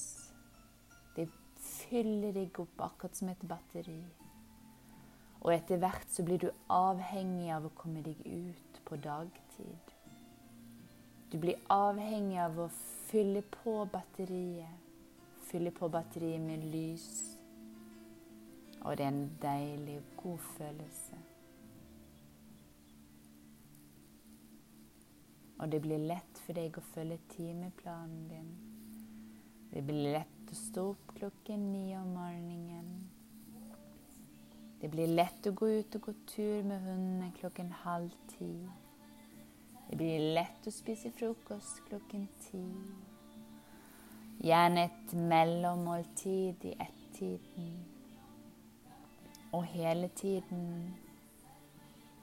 det 1.15 1.29
fyller 1.63 2.35
deg 2.35 2.59
opp 2.59 2.83
akkurat 2.83 3.15
som 3.15 3.31
et 3.31 3.45
batteri. 3.47 4.01
Og 5.39 5.53
etter 5.55 5.79
hvert 5.79 6.11
så 6.11 6.25
blir 6.27 6.43
du 6.43 6.49
avhengig 6.75 7.47
av 7.55 7.69
å 7.69 7.73
komme 7.79 8.03
deg 8.03 8.19
ut 8.27 8.83
på 8.83 8.99
dagtid. 8.99 9.95
Du 11.31 11.39
blir 11.39 11.59
avhengig 11.71 12.39
av 12.43 12.59
å 12.59 12.69
fylle 13.07 13.45
på 13.61 13.79
batteriet. 13.91 14.87
Fylle 15.49 15.71
på 15.71 15.87
batteriet 15.87 16.43
med 16.43 16.67
lys 16.73 17.11
og 18.81 18.97
det 18.97 19.05
er 19.05 19.07
en 19.07 19.31
deilig 19.41 20.01
god 20.17 20.37
følelse. 20.37 21.18
Og 25.59 25.71
det 25.71 25.81
blir 25.83 25.99
lett 26.07 26.39
for 26.45 26.55
deg 26.55 26.77
å 26.79 26.87
følge 26.93 27.19
timeplanen 27.35 28.27
din. 28.31 28.51
Det 29.69 29.83
blir 29.85 30.13
lett 30.15 30.51
å 30.51 30.57
stå 30.57 30.85
opp 30.93 31.11
klokken 31.17 31.71
ni 31.73 31.91
om 31.99 32.13
morgenen. 32.15 32.93
Det 34.79 34.87
blir 34.87 35.11
lett 35.11 35.47
å 35.49 35.51
gå 35.51 35.67
ut 35.81 35.95
og 35.97 36.05
gå 36.07 36.13
tur 36.31 36.63
med 36.63 36.85
hundene 36.87 37.33
klokken 37.35 37.73
halv 37.83 38.15
ti. 38.31 38.53
Det 39.89 39.97
blir 39.99 40.29
lett 40.37 40.67
å 40.69 40.71
spise 40.71 41.11
frokost 41.11 41.83
klokken 41.89 42.27
ti. 42.45 42.63
Gjerne 44.39 44.85
et 44.87 45.13
mellommåltid 45.13 46.63
i 46.69 46.75
ett-tiden. 46.79 47.73
Og 49.51 49.65
hele 49.73 50.07
tiden 50.15 50.95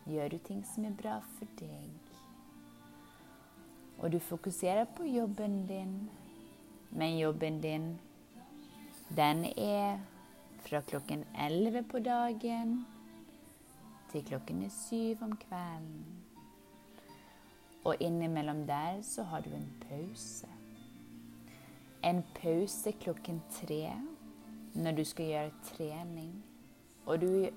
gjør 0.08 0.32
du 0.32 0.38
ting 0.48 0.64
som 0.64 0.88
er 0.88 0.96
bra 0.96 1.20
for 1.36 1.58
deg. 1.60 2.05
Og 3.98 4.12
du 4.12 4.18
fokuserer 4.18 4.84
på 4.96 5.04
jobben 5.04 5.66
din, 5.66 6.10
men 6.90 7.18
jobben 7.18 7.60
din, 7.60 7.98
den 9.16 9.44
er 9.56 9.98
fra 10.58 10.80
klokken 10.80 11.24
11 11.34 11.82
på 11.82 11.98
dagen 11.98 12.86
til 14.12 14.24
klokken 14.24 14.62
er 14.62 14.72
syv 14.72 15.22
om 15.22 15.36
kvelden. 15.36 16.04
Og 17.84 17.96
innimellom 18.00 18.66
der 18.66 19.02
så 19.02 19.22
har 19.22 19.40
du 19.40 19.50
en 19.54 19.72
pause. 19.88 20.46
En 22.04 22.24
pause 22.34 22.92
klokken 22.92 23.42
tre 23.52 23.92
når 24.74 24.92
du 24.92 25.04
skal 25.04 25.26
gjøre 25.26 25.50
trening. 25.64 26.32
Og 27.06 27.20
du 27.20 27.48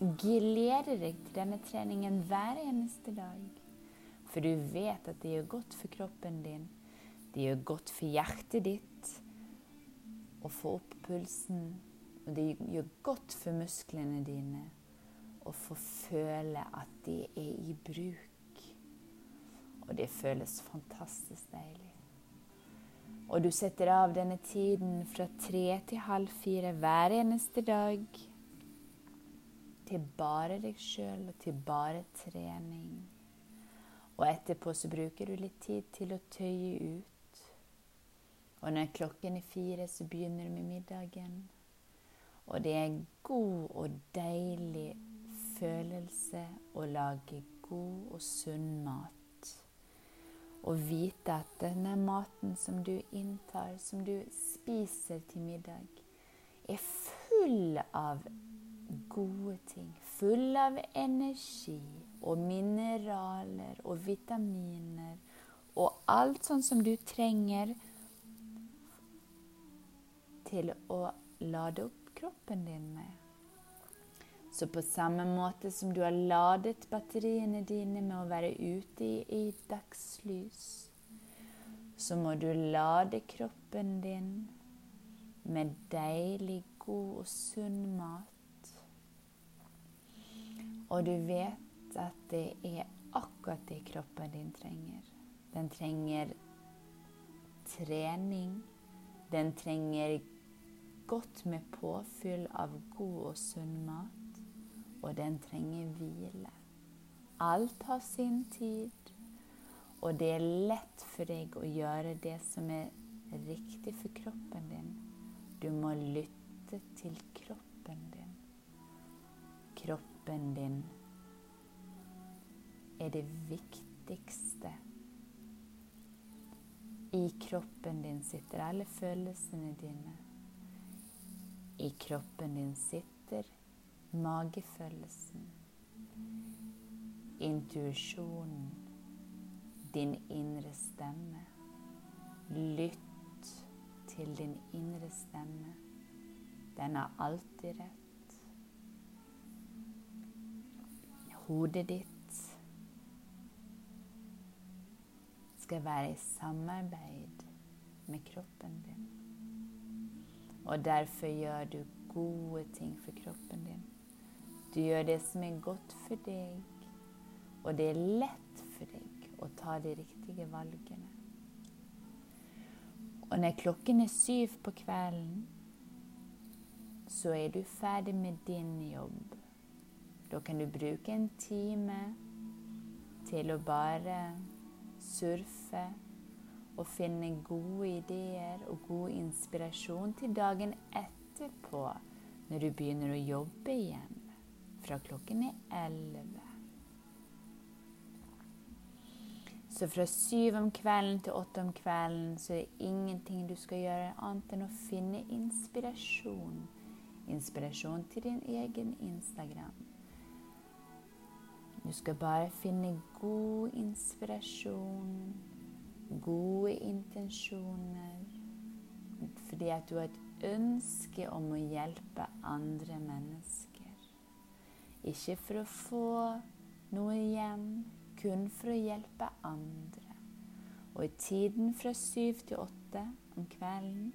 gleder 0.00 0.96
deg 0.96 1.18
til 1.26 1.34
denne 1.34 1.58
treningen 1.70 2.22
hver 2.28 2.60
eneste 2.64 3.14
dag. 3.16 3.63
For 4.34 4.42
du 4.42 4.50
vet 4.72 5.06
at 5.06 5.20
det 5.22 5.30
gjør 5.30 5.44
godt 5.60 5.74
for 5.78 5.94
kroppen 5.94 6.40
din. 6.42 6.64
Det 7.30 7.44
gjør 7.44 7.60
godt 7.70 7.90
for 7.94 8.10
hjertet 8.10 8.64
ditt 8.66 9.10
å 10.42 10.50
få 10.50 10.72
opp 10.80 10.96
pulsen. 11.06 11.68
Og 12.24 12.32
det 12.34 12.48
gjør 12.58 12.88
godt 13.06 13.36
for 13.38 13.54
musklene 13.54 14.24
dine 14.26 14.64
å 15.46 15.52
få 15.54 15.76
føle 15.78 16.66
at 16.74 16.98
de 17.06 17.20
er 17.30 17.62
i 17.62 17.78
bruk. 17.86 18.62
Og 19.86 19.94
det 20.02 20.10
føles 20.10 20.58
fantastisk 20.66 21.54
deilig. 21.54 21.92
Og 23.30 23.38
du 23.44 23.52
setter 23.54 23.94
av 23.94 24.18
denne 24.18 24.40
tiden 24.50 25.04
fra 25.14 25.30
tre 25.46 25.78
til 25.86 26.02
halv 26.10 26.34
fire 26.42 26.74
hver 26.74 27.20
eneste 27.22 27.62
dag 27.62 28.02
til 29.86 30.06
bare 30.18 30.58
deg 30.58 30.80
sjøl 30.80 31.28
og 31.30 31.36
til 31.44 31.54
bare 31.66 32.02
trening. 32.24 33.13
Og 34.16 34.26
etterpå 34.28 34.74
så 34.74 34.88
bruker 34.88 35.26
du 35.26 35.34
litt 35.36 35.58
tid 35.64 35.88
til 35.96 36.14
å 36.14 36.20
tøye 36.30 36.98
ut. 36.98 37.40
Og 38.62 38.72
når 38.72 38.92
klokken 38.96 39.36
er 39.36 39.48
fire, 39.50 39.88
så 39.88 40.06
begynner 40.08 40.48
du 40.48 40.54
med 40.54 40.68
middagen. 40.70 41.42
Og 42.46 42.62
det 42.64 42.76
er 42.76 42.86
en 42.86 43.02
god 43.22 43.68
og 43.74 43.98
deilig 44.14 44.92
følelse 45.58 46.46
å 46.74 46.86
lage 46.86 47.42
god 47.64 48.14
og 48.14 48.22
sunn 48.22 48.70
mat 48.84 49.20
og 50.64 50.78
vite 50.88 51.32
at 51.32 51.56
denne 51.60 51.92
maten 52.00 52.54
som 52.56 52.84
du 52.84 52.94
inntar, 53.12 53.74
som 53.78 54.04
du 54.04 54.22
spiser 54.32 55.20
til 55.28 55.44
middag, 55.44 56.00
er 56.68 56.80
full 56.80 57.78
av 57.92 58.24
gode 59.08 59.58
ting. 59.74 59.92
full 60.02 60.56
av 60.56 60.78
energi 60.94 61.80
og 62.24 62.40
mineraler 62.40 63.80
og 63.84 64.00
vitaminer 64.06 65.16
og 65.74 66.04
alt 66.10 66.46
sånn 66.46 66.62
som 66.62 66.80
du 66.86 66.94
trenger 67.06 67.74
til 70.48 70.70
å 70.92 71.00
lade 71.42 71.88
opp 71.88 72.14
kroppen 72.14 72.64
din 72.64 72.86
med. 72.94 73.20
Så 74.54 74.68
på 74.70 74.82
samme 74.86 75.24
måte 75.26 75.72
som 75.74 75.90
du 75.90 76.00
har 76.04 76.14
ladet 76.14 76.86
batteriene 76.90 77.64
dine 77.66 77.98
med 77.98 78.14
å 78.20 78.28
være 78.30 78.52
ute 78.54 79.02
i, 79.02 79.16
i 79.26 79.54
dagslys, 79.70 80.60
så 81.98 82.18
må 82.20 82.36
du 82.38 82.46
lade 82.54 83.24
kroppen 83.26 83.96
din 84.04 84.30
med 85.42 85.74
deilig, 85.90 86.62
god 86.78 87.24
og 87.24 87.28
sunn 87.28 87.82
mat. 87.98 88.70
Og 90.94 91.02
du 91.08 91.14
vet 91.26 91.63
at 91.96 92.16
det 92.30 92.56
er 92.64 92.88
akkurat 93.14 93.62
det 93.68 93.84
kroppen 93.88 94.30
din 94.32 94.52
trenger. 94.52 95.02
Den 95.54 95.68
trenger 95.70 96.32
trening. 97.66 98.62
Den 99.32 99.52
trenger 99.52 100.18
godt 101.06 101.46
med 101.46 101.60
påfyll 101.72 102.46
av 102.54 102.74
god 102.96 103.20
og 103.30 103.38
sunn 103.38 103.80
mat. 103.86 104.42
Og 105.02 105.16
den 105.16 105.38
trenger 105.38 105.92
hvile. 105.98 106.50
Alt 107.40 107.82
har 107.82 107.98
sin 107.98 108.44
tid, 108.50 109.12
og 110.00 110.18
det 110.20 110.30
er 110.36 110.44
lett 110.70 111.02
for 111.14 111.26
deg 111.28 111.56
å 111.58 111.64
gjøre 111.66 112.14
det 112.22 112.36
som 112.46 112.68
er 112.70 112.92
riktig 113.32 113.94
for 113.98 114.14
kroppen 114.16 114.68
din. 114.70 114.92
Du 115.60 115.70
må 115.74 115.94
lytte 115.98 116.80
til 116.96 117.16
kroppen 117.34 118.04
din. 118.14 118.36
Kroppen 119.76 120.52
din 120.54 120.78
er 123.00 123.08
det 123.08 123.24
viktigste 123.48 124.72
i 127.14 127.34
kroppen 127.40 128.02
din 128.02 128.22
sitter 128.22 128.60
alle 128.60 128.84
følelsene 128.84 129.74
dine. 129.80 130.12
I 131.78 131.88
kroppen 132.00 132.54
din 132.54 132.74
sitter 132.74 133.42
magefølelsen, 134.12 135.44
intuisjonen, 137.40 138.70
din 139.94 140.14
indre 140.28 140.72
stemme. 140.74 141.44
Lytt 142.50 143.54
til 144.06 144.36
din 144.38 144.56
indre 144.72 145.10
stemme. 145.10 145.74
Den 146.76 146.96
er 146.96 147.14
alltid 147.18 147.80
rett. 147.80 148.40
Hodet 151.46 151.88
ditt 151.88 152.13
skal 155.64 155.84
være 155.84 156.12
i 156.12 156.20
samarbeid 156.20 157.44
med 158.06 158.20
kroppen 158.32 158.82
din. 158.84 159.08
Og 160.64 160.84
derfor 160.84 161.26
gjør 161.26 161.64
du 161.64 161.78
gode 162.08 162.64
ting 162.72 163.00
for 163.00 163.12
kroppen 163.24 163.64
din. 163.64 163.82
Du 164.74 164.80
gjør 164.80 165.02
det 165.02 165.22
som 165.22 165.42
er 165.42 165.60
godt 165.60 165.96
for 166.06 166.20
deg, 166.26 166.62
og 167.64 167.78
det 167.78 167.90
er 167.90 168.00
lett 168.20 168.62
for 168.76 168.90
deg 168.92 169.28
å 169.40 169.48
ta 169.56 169.78
de 169.80 169.94
riktige 169.98 170.46
valgene. 170.52 171.10
Og 173.30 173.38
når 173.40 173.56
klokken 173.58 174.02
er 174.04 174.10
syv 174.12 174.58
på 174.62 174.74
kvelden, 174.84 175.46
så 177.08 177.32
er 177.32 177.48
du 177.54 177.62
ferdig 177.62 178.14
med 178.14 178.36
din 178.46 178.76
jobb. 178.92 179.36
Da 180.30 180.40
kan 180.40 180.58
du 180.58 180.66
bruke 180.66 181.12
en 181.12 181.30
time 181.38 182.00
til 183.30 183.54
å 183.54 183.58
bare 183.64 184.18
surfe 185.04 185.84
og 186.76 186.88
finne 186.90 187.30
gode 187.46 187.88
ideer 188.00 188.64
og 188.68 188.80
god 188.88 189.14
inspirasjon 189.14 190.16
til 190.18 190.34
dagen 190.36 190.74
etterpå 190.90 191.86
når 192.48 192.64
du 192.64 192.70
begynner 192.70 193.14
å 193.14 193.20
jobbe 193.20 193.76
igjen 193.76 194.20
fra 194.84 194.98
klokken 195.00 195.46
er 195.46 195.86
elleve. 195.86 196.42
Så 199.74 199.88
fra 199.90 200.04
syv 200.06 200.54
om 200.60 200.68
kvelden 200.70 201.18
til 201.24 201.34
åtte 201.34 201.62
om 201.64 201.72
kvelden 201.74 202.36
så 202.38 202.52
er 202.54 202.60
det 202.62 202.86
ingenting 202.86 203.48
du 203.48 203.56
skal 203.58 203.80
gjøre 203.82 204.12
annet 204.22 204.52
enn 204.54 204.66
å 204.68 204.74
finne 204.84 205.24
inspirasjon. 205.34 206.60
Inspirasjon 207.34 208.04
til 208.12 208.28
din 208.28 208.38
egen 208.46 208.94
Instagram. 209.02 209.93
Du 211.84 211.92
skal 211.92 212.14
bare 212.14 212.50
finne 212.50 212.94
god 213.20 213.74
inspirasjon, 213.76 215.34
gode 216.22 216.72
intensjoner, 216.72 218.22
fordi 219.48 219.68
at 219.68 219.90
du 219.90 219.98
har 219.98 220.08
et 220.08 220.46
ønske 220.48 221.26
om 221.28 221.50
å 221.52 221.60
hjelpe 221.60 222.24
andre 222.40 222.96
mennesker. 223.02 224.08
Ikke 225.04 225.36
for 225.36 225.60
å 225.60 225.66
få 225.68 226.08
noe 226.96 227.18
igjen, 227.20 227.68
kun 228.16 228.48
for 228.48 228.72
å 228.72 228.78
hjelpe 228.78 229.28
andre. 229.44 230.16
Og 230.94 231.04
i 231.04 231.12
tiden 231.20 231.74
fra 231.76 231.92
syv 231.98 232.46
til 232.48 232.64
åtte 232.64 233.04
om 233.36 233.44
kvelden 233.58 234.12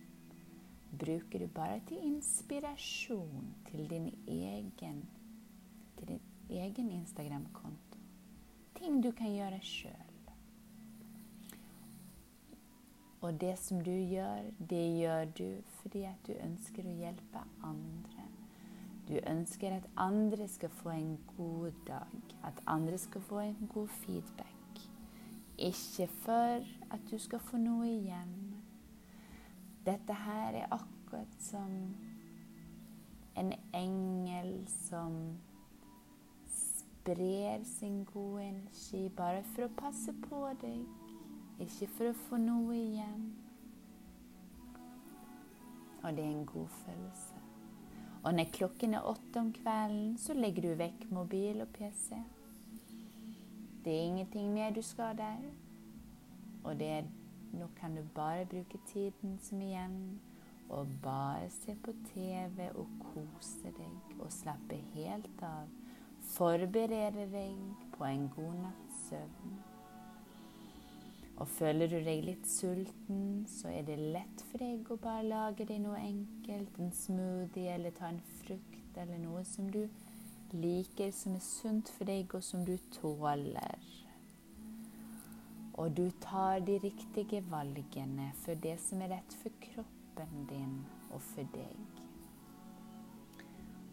bruker 0.97 1.45
du 1.45 1.47
bare 1.53 1.83
til 1.85 2.01
inspirasjon 2.15 3.53
til 3.69 3.85
din 3.91 4.09
egen, 4.25 5.03
til 5.99 6.15
din 6.15 6.28
egen 6.49 6.91
Instagram-konto. 6.91 7.97
Ting 8.75 9.01
du 9.03 9.11
kan 9.11 9.33
gjøre 9.33 9.59
sjøl. 9.61 10.09
Og 13.21 13.41
det 13.41 13.57
som 13.59 13.81
du 13.83 13.91
gjør, 13.91 14.47
det 14.69 14.85
gjør 14.99 15.25
du 15.25 15.47
fordi 15.81 16.05
at 16.07 16.21
du 16.27 16.33
ønsker 16.39 16.87
å 16.87 16.95
hjelpe 17.01 17.41
andre. 17.67 18.27
Du 19.09 19.17
ønsker 19.27 19.73
at 19.75 19.89
andre 19.97 20.47
skal 20.47 20.69
få 20.69 20.93
en 20.93 21.17
god 21.37 21.75
dag, 21.87 22.35
at 22.45 22.61
andre 22.67 22.97
skal 22.97 23.21
få 23.21 23.39
en 23.39 23.69
god 23.73 23.87
feedback. 24.05 24.83
Ikke 25.57 26.07
for 26.07 26.63
at 26.93 27.11
du 27.11 27.17
skal 27.19 27.39
få 27.43 27.57
noe 27.57 27.89
igjen. 27.89 28.37
Dette 29.85 30.13
her 30.13 30.55
er 30.61 30.71
akkurat 30.71 31.35
som 31.43 31.73
en 33.35 33.53
engel 33.73 34.53
som 34.87 35.39
sprer 36.99 37.63
sin 37.63 38.03
gode 38.03 38.43
energi 38.43 39.09
bare 39.15 39.43
for 39.43 39.65
å 39.65 39.75
passe 39.77 40.13
på 40.27 40.41
deg, 40.61 40.81
ikke 41.63 41.87
for 41.95 42.09
å 42.11 42.17
få 42.25 42.39
noe 42.41 42.75
igjen. 42.75 43.29
Og 46.03 46.15
det 46.15 46.23
er 46.23 46.33
en 46.33 46.45
god 46.47 46.67
følelse. 46.83 47.39
Og 48.23 48.33
når 48.35 48.51
klokken 48.55 48.93
er 48.93 49.07
åtte 49.07 49.39
om 49.39 49.51
kvelden, 49.55 50.17
så 50.19 50.35
legger 50.35 50.67
du 50.67 50.75
vekk 50.79 51.07
mobil 51.15 51.61
og 51.63 51.71
PC. 51.75 52.19
Det 53.83 53.95
er 53.95 54.07
ingenting 54.09 54.51
mer 54.53 54.75
du 54.75 54.81
skal 54.83 55.17
der. 55.17 55.43
Og 56.63 56.79
det 56.79 56.89
er, 56.99 57.11
nå 57.55 57.69
kan 57.79 57.95
du 57.95 58.03
bare 58.15 58.45
bruke 58.45 58.79
tiden 58.91 59.37
som 59.43 59.61
igjen 59.63 60.19
og 60.69 60.87
bare 61.03 61.47
se 61.49 61.75
på 61.83 61.95
TV 62.11 62.67
og 62.75 62.87
kose 63.07 63.71
deg 63.79 64.19
og 64.19 64.31
slappe 64.35 64.77
helt 64.93 65.41
av 65.41 65.78
Forberede 66.29 67.25
deg 67.31 67.57
på 67.95 68.05
en 68.05 68.29
god 68.35 68.55
natts 68.61 69.03
søvn. 69.09 69.59
Og 71.39 71.47
føler 71.47 71.87
du 71.87 71.95
deg 72.03 72.21
litt 72.25 72.47
sulten, 72.51 73.45
så 73.47 73.71
er 73.71 73.85
det 73.87 73.95
lett 73.97 74.43
for 74.49 74.61
deg 74.61 74.91
å 74.91 74.99
bare 74.99 75.23
lage 75.25 75.65
deg 75.65 75.79
noe 75.83 75.99
enkelt. 76.03 76.75
En 76.79 76.91
smoothie 76.95 77.73
eller 77.73 77.95
ta 77.95 78.11
en 78.11 78.19
frukt 78.41 78.99
eller 78.99 79.21
noe 79.23 79.45
som 79.47 79.69
du 79.71 79.85
liker, 80.53 81.13
som 81.15 81.37
er 81.39 81.45
sunt 81.45 81.89
for 81.95 82.09
deg, 82.09 82.35
og 82.35 82.43
som 82.43 82.65
du 82.67 82.75
tåler. 82.93 83.87
Og 85.79 85.95
du 85.95 86.09
tar 86.21 86.59
de 86.67 86.75
riktige 86.83 87.39
valgene 87.49 88.33
for 88.43 88.59
det 88.59 88.75
som 88.83 89.01
er 89.05 89.15
rett 89.15 89.39
for 89.41 89.55
kroppen 89.63 90.45
din 90.51 90.77
og 91.09 91.23
for 91.31 91.47
deg. 91.55 91.98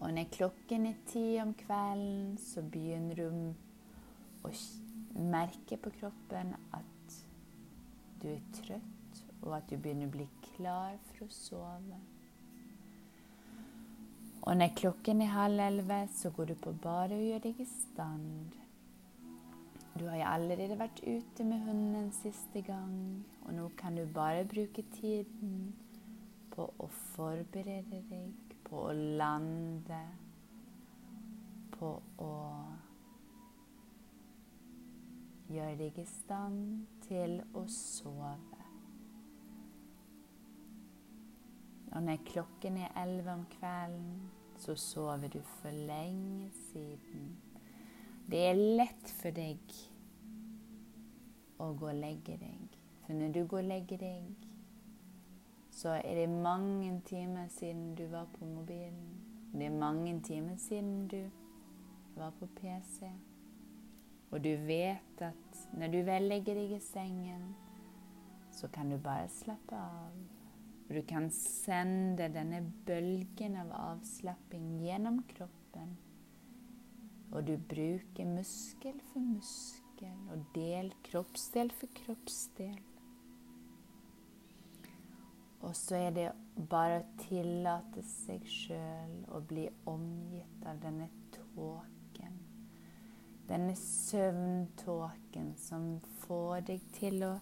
Og 0.01 0.13
når 0.13 0.29
klokken 0.33 0.87
er 0.91 0.99
ti 1.09 1.25
om 1.43 1.55
kvelden, 1.57 2.37
så 2.39 2.63
begynner 2.63 3.17
du 3.17 4.45
å 4.45 4.53
merke 5.17 5.79
på 5.81 5.93
kroppen 5.97 6.53
at 6.77 7.17
du 8.23 8.29
er 8.35 8.45
trøtt, 8.59 9.23
og 9.43 9.57
at 9.57 9.71
du 9.71 9.79
begynner 9.79 10.11
å 10.11 10.17
bli 10.19 10.29
klar 10.53 10.99
for 11.09 11.25
å 11.27 11.33
sove. 11.33 12.03
Og 14.47 14.55
når 14.55 14.77
klokken 14.79 15.25
er 15.25 15.33
halv 15.35 15.65
elleve, 15.65 16.05
så 16.15 16.31
går 16.31 16.53
du 16.53 16.55
på 16.61 16.75
badet 16.83 17.19
og 17.19 17.27
gjør 17.27 17.45
deg 17.49 17.61
i 17.65 17.67
stand. 17.67 18.55
Du 19.97 20.05
har 20.07 20.21
jo 20.21 20.29
allerede 20.29 20.77
vært 20.79 21.01
ute 21.03 21.45
med 21.49 21.65
hunden 21.65 21.97
en 21.99 22.13
siste 22.15 22.61
gang, 22.63 23.25
og 23.47 23.55
nå 23.57 23.71
kan 23.81 23.97
du 23.97 24.05
bare 24.15 24.45
bruke 24.45 24.85
tiden 24.93 25.73
på 26.53 26.69
å 26.79 26.89
forberede 27.17 28.05
deg 28.11 28.46
på 28.67 28.83
å 28.89 28.93
lande, 28.93 30.01
på 31.77 31.91
å 32.23 32.33
gjøre 35.53 35.77
deg 35.79 35.99
i 36.03 36.07
stand 36.11 36.87
til 37.07 37.39
å 37.55 37.67
sove. 37.71 38.63
Og 41.97 42.03
når 42.05 42.25
klokken 42.29 42.81
er 42.83 42.97
elleve 43.01 43.37
om 43.39 43.45
kvelden, 43.55 44.17
så 44.61 44.75
sover 44.81 45.31
du 45.33 45.39
for 45.61 45.71
lenge 45.71 46.51
siden. 46.67 47.31
Det 48.27 48.43
er 48.49 48.59
lett 48.59 49.13
for 49.21 49.31
deg 49.37 49.77
å 51.63 51.71
gå 51.79 51.89
og 51.93 52.01
legge 52.01 52.37
deg. 52.41 52.77
For 53.07 53.15
når 53.15 53.33
du 53.33 53.41
går 53.47 53.63
og 53.63 53.71
legger 53.71 54.03
deg, 54.03 54.47
så 55.77 55.89
er 55.89 56.15
det 56.15 56.29
mange 56.29 57.03
timer 57.05 57.49
siden 57.53 57.95
du 57.95 58.07
var 58.09 58.25
på 58.39 58.45
mobilen. 58.45 59.11
Det 59.53 59.67
er 59.67 59.71
mange 59.77 60.21
timer 60.25 60.57
siden 60.57 61.09
du 61.09 61.21
var 62.17 62.33
på 62.39 62.47
PC. 62.47 63.11
Og 64.31 64.45
du 64.45 64.55
vet 64.67 65.21
at 65.21 65.61
når 65.77 65.93
du 65.93 65.99
vel 66.09 66.31
legger 66.33 66.57
deg 66.57 66.73
i 66.79 66.81
sengen, 66.81 67.45
så 68.57 68.73
kan 68.73 68.89
du 68.91 68.97
bare 68.97 69.29
slappe 69.29 69.77
av. 69.77 70.17
Og 70.89 70.97
du 70.97 71.03
kan 71.09 71.29
sende 71.35 72.31
denne 72.33 72.63
bølgen 72.89 73.61
av 73.61 73.77
avslapping 73.77 74.79
gjennom 74.81 75.21
kroppen. 75.29 75.97
Og 77.35 77.45
du 77.45 77.57
bruker 77.59 78.33
muskel 78.33 78.97
for 79.13 79.21
muskel 79.21 80.33
og 80.33 80.49
del, 80.57 80.95
kroppsdel 81.05 81.75
for 81.75 81.93
kroppsdel. 82.01 82.79
Og 85.67 85.75
så 85.77 85.97
er 85.99 86.11
det 86.15 86.27
bare 86.71 87.01
å 87.01 87.07
tillate 87.19 88.03
seg 88.07 88.45
sjøl 88.47 89.15
å 89.35 89.41
bli 89.51 89.65
omgitt 89.91 90.63
av 90.63 90.79
denne 90.79 91.09
tåken. 91.35 92.37
Denne 93.49 93.75
søvntåken 93.79 95.49
som 95.59 95.89
får 96.23 96.69
deg 96.71 96.87
til 96.95 97.27
å 97.27 97.33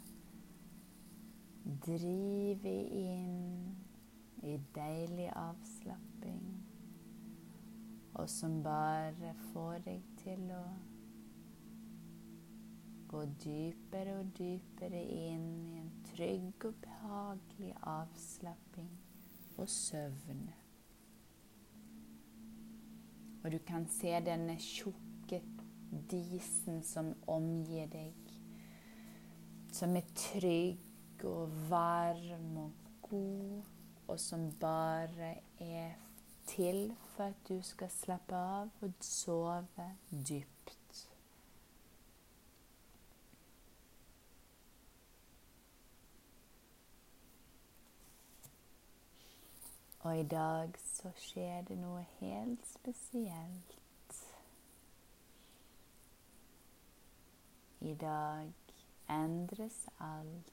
drive 1.85 2.73
inn 2.97 3.77
i 4.45 4.57
deilig 4.73 5.29
avslapping, 5.41 6.43
og 8.15 8.29
som 8.29 8.59
bare 8.65 9.37
får 9.53 9.85
deg 9.85 10.11
til 10.25 10.49
å 10.53 10.65
gå 13.13 13.25
dypere 13.45 14.19
og 14.21 14.33
dypere 14.37 15.01
inn 15.05 15.49
i 15.73 15.81
en 15.85 15.95
trygg 16.15 16.65
og 16.65 16.75
behagelig 16.83 17.75
avslapping 17.83 18.91
og 19.57 19.69
søvn. 19.69 20.51
Og 23.45 23.53
du 23.53 23.59
kan 23.67 23.89
se 23.91 24.13
denne 24.25 24.57
tjukke 24.59 25.43
disen 26.11 26.83
som 26.83 27.13
omgir 27.27 27.91
deg, 27.93 28.31
som 29.73 29.97
er 29.99 30.07
trygg 30.17 31.27
og 31.29 31.53
varm 31.71 32.57
og 32.57 32.89
god, 33.03 33.69
og 34.09 34.21
som 34.21 34.49
bare 34.61 35.35
er 35.59 35.99
til 36.47 36.93
for 37.15 37.25
at 37.25 37.49
du 37.49 37.59
skal 37.63 37.91
slappe 37.91 38.37
av 38.37 38.85
og 38.85 38.97
sove 39.01 39.91
dypt. 40.11 40.84
Og 50.05 50.19
i 50.21 50.23
dag 50.23 50.75
så 50.85 51.09
skjer 51.17 51.63
det 51.65 51.79
noe 51.81 52.03
helt 52.19 52.67
spesielt. 52.69 54.19
I 57.81 57.95
dag 58.01 58.53
endres 59.09 59.79
alt 60.01 60.53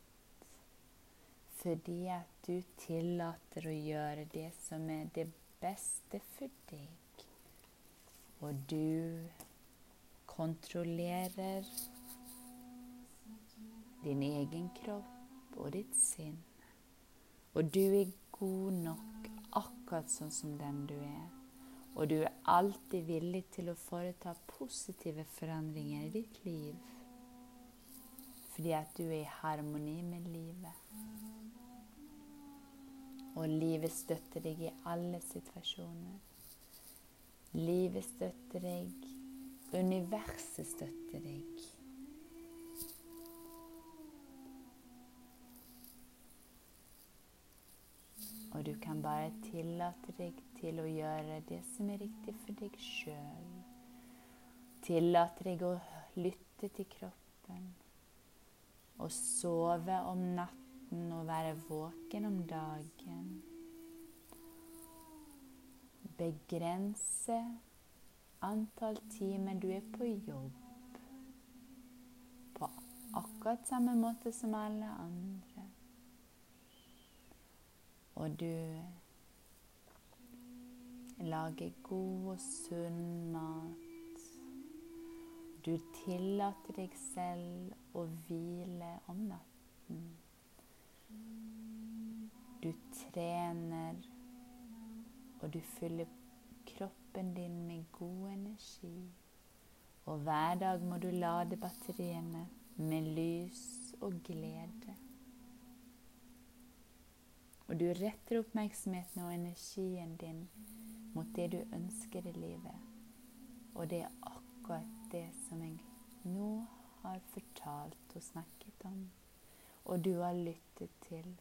fordi 1.61 2.07
at 2.09 2.31
du 2.47 2.63
tillater 2.81 3.67
å 3.69 3.75
gjøre 3.75 4.23
det 4.33 4.47
som 4.63 4.87
er 4.89 5.11
det 5.13 5.27
beste 5.61 6.23
for 6.33 6.49
deg. 6.71 7.25
Og 8.41 8.63
du 8.71 9.27
kontrollerer 10.31 11.67
din 14.01 14.25
egen 14.31 14.71
kropp 14.79 15.59
og 15.59 15.73
ditt 15.75 15.93
sinn. 15.99 16.39
Og 17.53 17.67
du 17.75 17.83
er 17.99 18.15
god 18.39 18.83
nok 18.87 19.10
akkurat 19.57 20.11
sånn 20.11 20.31
som 20.33 20.57
den 20.59 20.85
du 20.89 20.97
er. 20.97 21.29
Og 21.95 22.07
du 22.07 22.21
er 22.21 22.31
alltid 22.47 23.03
villig 23.09 23.43
til 23.51 23.71
å 23.71 23.77
foreta 23.77 24.33
positive 24.53 25.25
forandringer 25.35 26.07
i 26.07 26.13
ditt 26.13 26.39
liv. 26.45 26.75
Fordi 28.53 28.73
at 28.77 28.95
du 28.95 29.03
er 29.09 29.21
i 29.23 29.33
harmoni 29.41 29.99
med 30.07 30.27
livet. 30.31 30.95
Og 33.35 33.47
livet 33.47 33.91
støtter 33.95 34.43
deg 34.43 34.65
i 34.67 34.73
alle 34.91 35.19
situasjoner. 35.23 36.19
Livet 37.55 38.07
støtter 38.07 38.63
deg. 38.63 39.11
Universet 39.75 40.67
støtter 40.67 41.23
deg. 41.23 41.80
Og 48.61 48.65
du 48.65 48.75
kan 48.77 48.99
bare 49.01 49.31
tillate 49.41 50.13
deg 50.19 50.37
til 50.59 50.77
å 50.77 50.83
gjøre 50.85 51.39
det 51.49 51.63
som 51.65 51.87
er 51.89 51.97
riktig 52.03 52.35
for 52.43 52.53
deg 52.59 52.75
sjøl. 52.77 53.47
Tillate 54.85 55.47
deg 55.47 55.63
å 55.65 55.71
lytte 56.21 56.69
til 56.69 56.85
kroppen. 56.91 57.63
Og 59.01 59.09
sove 59.15 59.97
om 60.11 60.21
natten 60.37 61.09
og 61.09 61.25
være 61.31 61.55
våken 61.71 62.29
om 62.29 62.37
dagen. 62.51 63.31
Begrense 66.21 67.39
antall 68.45 69.01
timer 69.17 69.57
du 69.57 69.71
er 69.73 69.89
på 69.97 70.05
jobb. 70.05 71.01
På 72.59 72.69
akkurat 73.25 73.65
samme 73.73 73.97
måte 74.05 74.29
som 74.37 74.53
alle 74.53 74.93
andre. 75.01 75.50
Og 78.21 78.39
du 78.39 78.77
lager 81.17 81.71
god 81.83 82.27
og 82.33 82.39
sunn 82.39 83.31
mat. 83.33 84.25
Du 85.65 85.71
tillater 86.03 86.77
deg 86.77 86.93
selv 86.99 87.97
å 87.97 88.03
hvile 88.27 88.91
om 89.09 89.25
natten. 89.31 90.03
Du 92.61 92.69
trener, 92.99 93.97
og 95.41 95.49
du 95.57 95.59
fyller 95.73 96.13
kroppen 96.75 97.33
din 97.33 97.57
med 97.65 97.89
god 97.97 98.35
energi. 98.37 98.97
Og 100.05 100.27
hver 100.27 100.61
dag 100.61 100.85
må 100.85 101.01
du 101.01 101.09
lade 101.09 101.57
batteriene 101.57 102.45
med 102.77 103.15
lys 103.17 103.95
og 103.97 104.21
glede. 104.29 105.00
Og 107.71 107.79
du 107.79 107.85
retter 107.95 108.41
oppmerksomheten 108.41 109.21
og 109.23 109.31
energien 109.31 110.17
din 110.19 110.41
mot 111.15 111.29
det 111.35 111.45
du 111.53 111.61
ønsker 111.75 112.25
i 112.27 112.33
livet. 112.35 112.81
Og 113.75 113.87
det 113.89 114.01
er 114.03 114.17
akkurat 114.27 115.07
det 115.11 115.29
som 115.45 115.63
jeg 115.63 115.79
nå 116.27 116.65
har 117.05 117.23
fortalt 117.31 118.15
og 118.15 118.23
snakket 118.23 118.85
om, 118.85 118.99
og 119.85 120.03
du 120.03 120.17
har 120.19 120.35
lyttet 120.35 120.91
til 121.07 121.31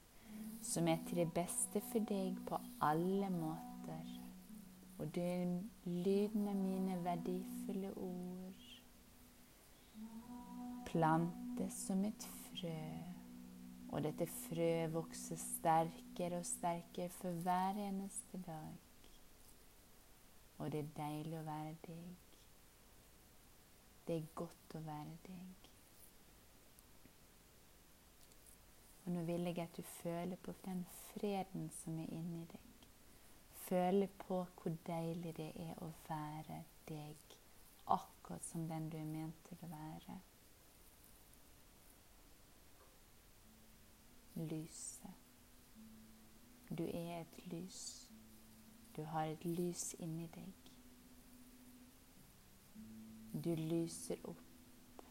som 0.62 0.88
er 0.88 1.02
til 1.06 1.16
det 1.16 1.32
beste 1.34 1.82
for 1.90 2.06
deg 2.06 2.38
på 2.46 2.58
alle 2.84 3.30
måter. 3.34 4.16
Og 4.98 5.14
det 5.14 5.24
er 5.24 5.60
lyden 5.84 6.48
av 6.48 6.56
mine 6.56 6.98
verdifulle 7.04 7.90
ord 7.96 8.66
plantes 10.86 11.86
som 11.86 12.04
et 12.04 12.28
frø. 12.50 13.10
Og 13.90 14.05
dette 14.07 14.26
frøet 14.26 14.92
vokser 14.94 15.38
sterkere 15.40 16.38
og 16.38 16.46
sterkere 16.46 17.11
for 17.18 17.42
hver 17.44 17.81
eneste 17.88 18.42
dag. 18.46 18.76
Og 20.59 20.72
det 20.72 20.85
er 20.85 20.94
deilig 20.96 21.38
å 21.40 21.46
være 21.46 21.74
deg. 21.87 22.31
Det 24.07 24.16
er 24.16 24.33
godt 24.38 24.76
å 24.76 24.85
være 24.85 25.18
deg. 25.26 25.68
Og 29.05 29.14
nå 29.16 29.22
vil 29.26 29.48
jeg 29.48 29.59
at 29.64 29.76
du 29.76 29.83
føler 29.83 30.38
på 30.44 30.55
den 30.64 30.85
freden 31.09 31.70
som 31.81 31.98
er 31.98 32.12
inni 32.14 32.44
deg. 32.53 32.88
Føle 33.66 34.07
på 34.22 34.44
hvor 34.61 34.76
deilig 34.87 35.37
det 35.37 35.53
er 35.64 35.79
å 35.83 35.90
være 36.09 36.62
deg, 36.88 37.38
akkurat 37.87 38.44
som 38.44 38.68
den 38.68 38.90
du 38.90 38.98
er 38.98 39.09
ment 39.09 39.46
til 39.48 39.64
å 39.66 39.70
være. 39.70 40.18
Lyset. 44.34 45.10
Du 46.78 46.82
er 46.82 47.20
et 47.20 47.46
lys. 47.46 48.12
Du 48.96 49.02
har 49.02 49.24
et 49.24 49.44
lys 49.44 49.94
inni 49.98 50.26
deg. 50.34 50.52
Du 53.44 53.54
lyser 53.54 54.16
opp 54.24 55.02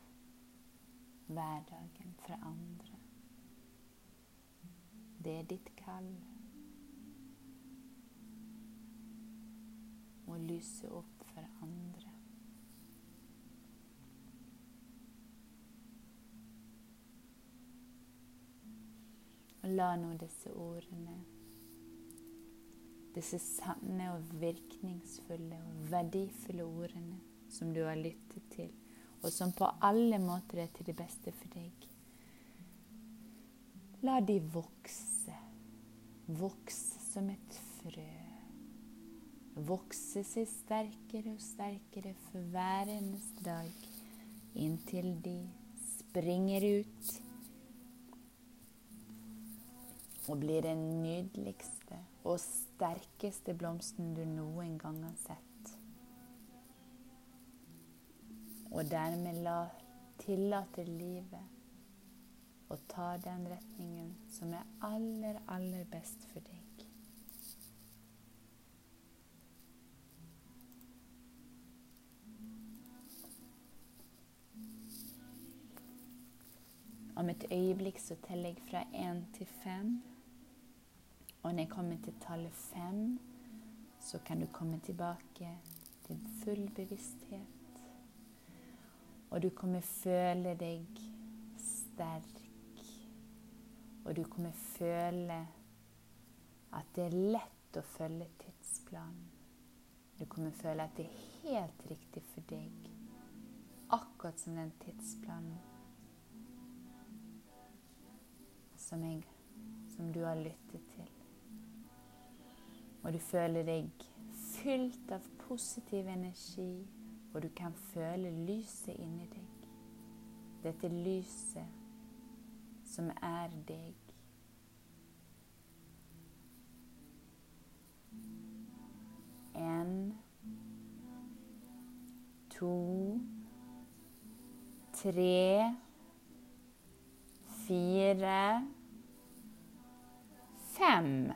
hverdagen 1.28 2.16
for 2.20 2.34
andre. 2.34 3.00
Det 5.24 5.36
er 5.40 5.44
ditt 5.44 5.72
kall. 5.78 6.12
Å 10.28 10.38
lyse 10.38 10.92
opp 10.92 11.26
for 11.34 11.42
andre. 11.62 11.89
Og 19.60 19.74
la 19.76 19.90
nå 20.00 20.14
disse 20.20 20.52
ordene, 20.56 21.18
disse 23.16 23.40
sanne 23.44 24.14
og 24.14 24.30
virkningsfulle 24.40 25.58
og 25.68 25.90
verdifulle 25.92 26.64
ordene 26.64 27.20
som 27.52 27.74
du 27.74 27.82
har 27.84 28.00
lyttet 28.00 28.46
til, 28.54 28.72
og 29.22 29.32
som 29.36 29.52
på 29.52 29.68
alle 29.84 30.20
måter 30.24 30.64
er 30.64 30.72
til 30.76 30.88
det 30.88 30.96
beste 31.00 31.34
for 31.36 31.52
deg. 31.58 31.88
La 34.08 34.22
de 34.24 34.38
vokse, 34.54 35.36
vokse 36.40 37.02
som 37.10 37.28
et 37.34 37.58
frø. 37.82 38.10
Vokse 39.68 40.24
seg 40.24 40.48
sterkere 40.48 41.34
og 41.34 41.42
sterkere 41.44 42.14
for 42.30 42.46
hver 42.54 42.88
eneste 42.94 43.44
dag, 43.44 43.90
inntil 44.56 45.18
de 45.26 45.42
springer 45.84 46.64
ut 46.80 47.12
og 50.30 50.40
blir 50.44 50.62
den 50.62 50.84
nydeligste 51.02 51.98
og 52.24 52.38
sterkeste 52.44 53.58
blomsten 53.58 54.14
du 54.14 54.22
noen 54.30 54.78
gang 54.78 55.02
har 55.04 55.16
sett. 55.26 55.50
og 58.72 58.92
dermed 58.92 59.42
la, 59.44 59.60
tillate 60.22 60.84
livet 60.86 62.70
å 62.70 62.78
ta 62.92 63.16
den 63.24 63.48
retningen 63.50 64.12
som 64.30 64.54
er 64.54 64.68
aller, 64.86 65.40
aller 65.50 65.88
best 65.90 66.28
for 66.30 66.46
deg. 66.46 66.66
Om 77.20 77.34
et 77.34 77.50
øyeblikk 77.52 77.98
så 78.00 78.16
teller 78.30 78.54
jeg 78.54 78.64
fra 78.70 78.86
én 78.96 79.26
til 79.36 79.50
fem. 79.64 79.98
Og 81.44 81.54
når 81.54 81.64
jeg 81.64 81.70
kommer 81.70 81.98
til 82.04 82.14
tallet 82.22 82.54
fem, 82.54 83.20
så 84.00 84.20
kan 84.26 84.42
du 84.42 84.48
komme 84.54 84.80
tilbake 84.80 85.54
til 86.08 86.20
full 86.44 86.70
bevissthet. 86.76 87.82
Og 89.30 89.42
du 89.44 89.50
kommer 89.50 89.82
føle 89.82 90.56
deg 90.60 91.02
sterk. 91.62 92.36
Og 94.06 94.16
du 94.16 94.24
kommer 94.24 94.52
føle 94.52 95.40
at 96.74 96.94
det 96.96 97.06
er 97.06 97.18
lett 97.36 97.78
å 97.78 97.86
følge 97.86 98.28
tidsplanen. 98.44 99.28
Du 100.20 100.26
kommer 100.26 100.52
føle 100.52 100.84
at 100.84 100.98
det 100.98 101.06
er 101.06 101.20
helt 101.44 101.84
riktig 101.90 102.24
for 102.34 102.44
deg, 102.50 102.90
akkurat 103.96 104.42
som 104.42 104.58
den 104.60 104.74
tidsplanen 104.84 105.60
som, 108.76 109.04
jeg, 109.06 109.24
som 109.96 110.12
du 110.12 110.24
har 110.26 110.36
lyttet. 110.36 110.89
Og 113.04 113.14
du 113.14 113.20
føler 113.20 113.64
deg 113.64 114.08
fylt 114.60 115.12
av 115.16 115.26
positiv 115.48 116.08
energi 116.12 116.72
og 117.34 117.42
du 117.42 117.50
kan 117.56 117.74
føle 117.74 118.32
lyset 118.46 118.96
inni 118.96 119.28
deg. 119.30 119.66
Dette 120.64 120.88
lyset 120.88 121.66
som 122.90 123.12
er 123.24 123.54
deg. 123.68 123.96
En, 129.56 129.94
to, 132.50 133.20
tre, 134.96 135.76
fire, 137.66 138.40
fem. 140.74 141.30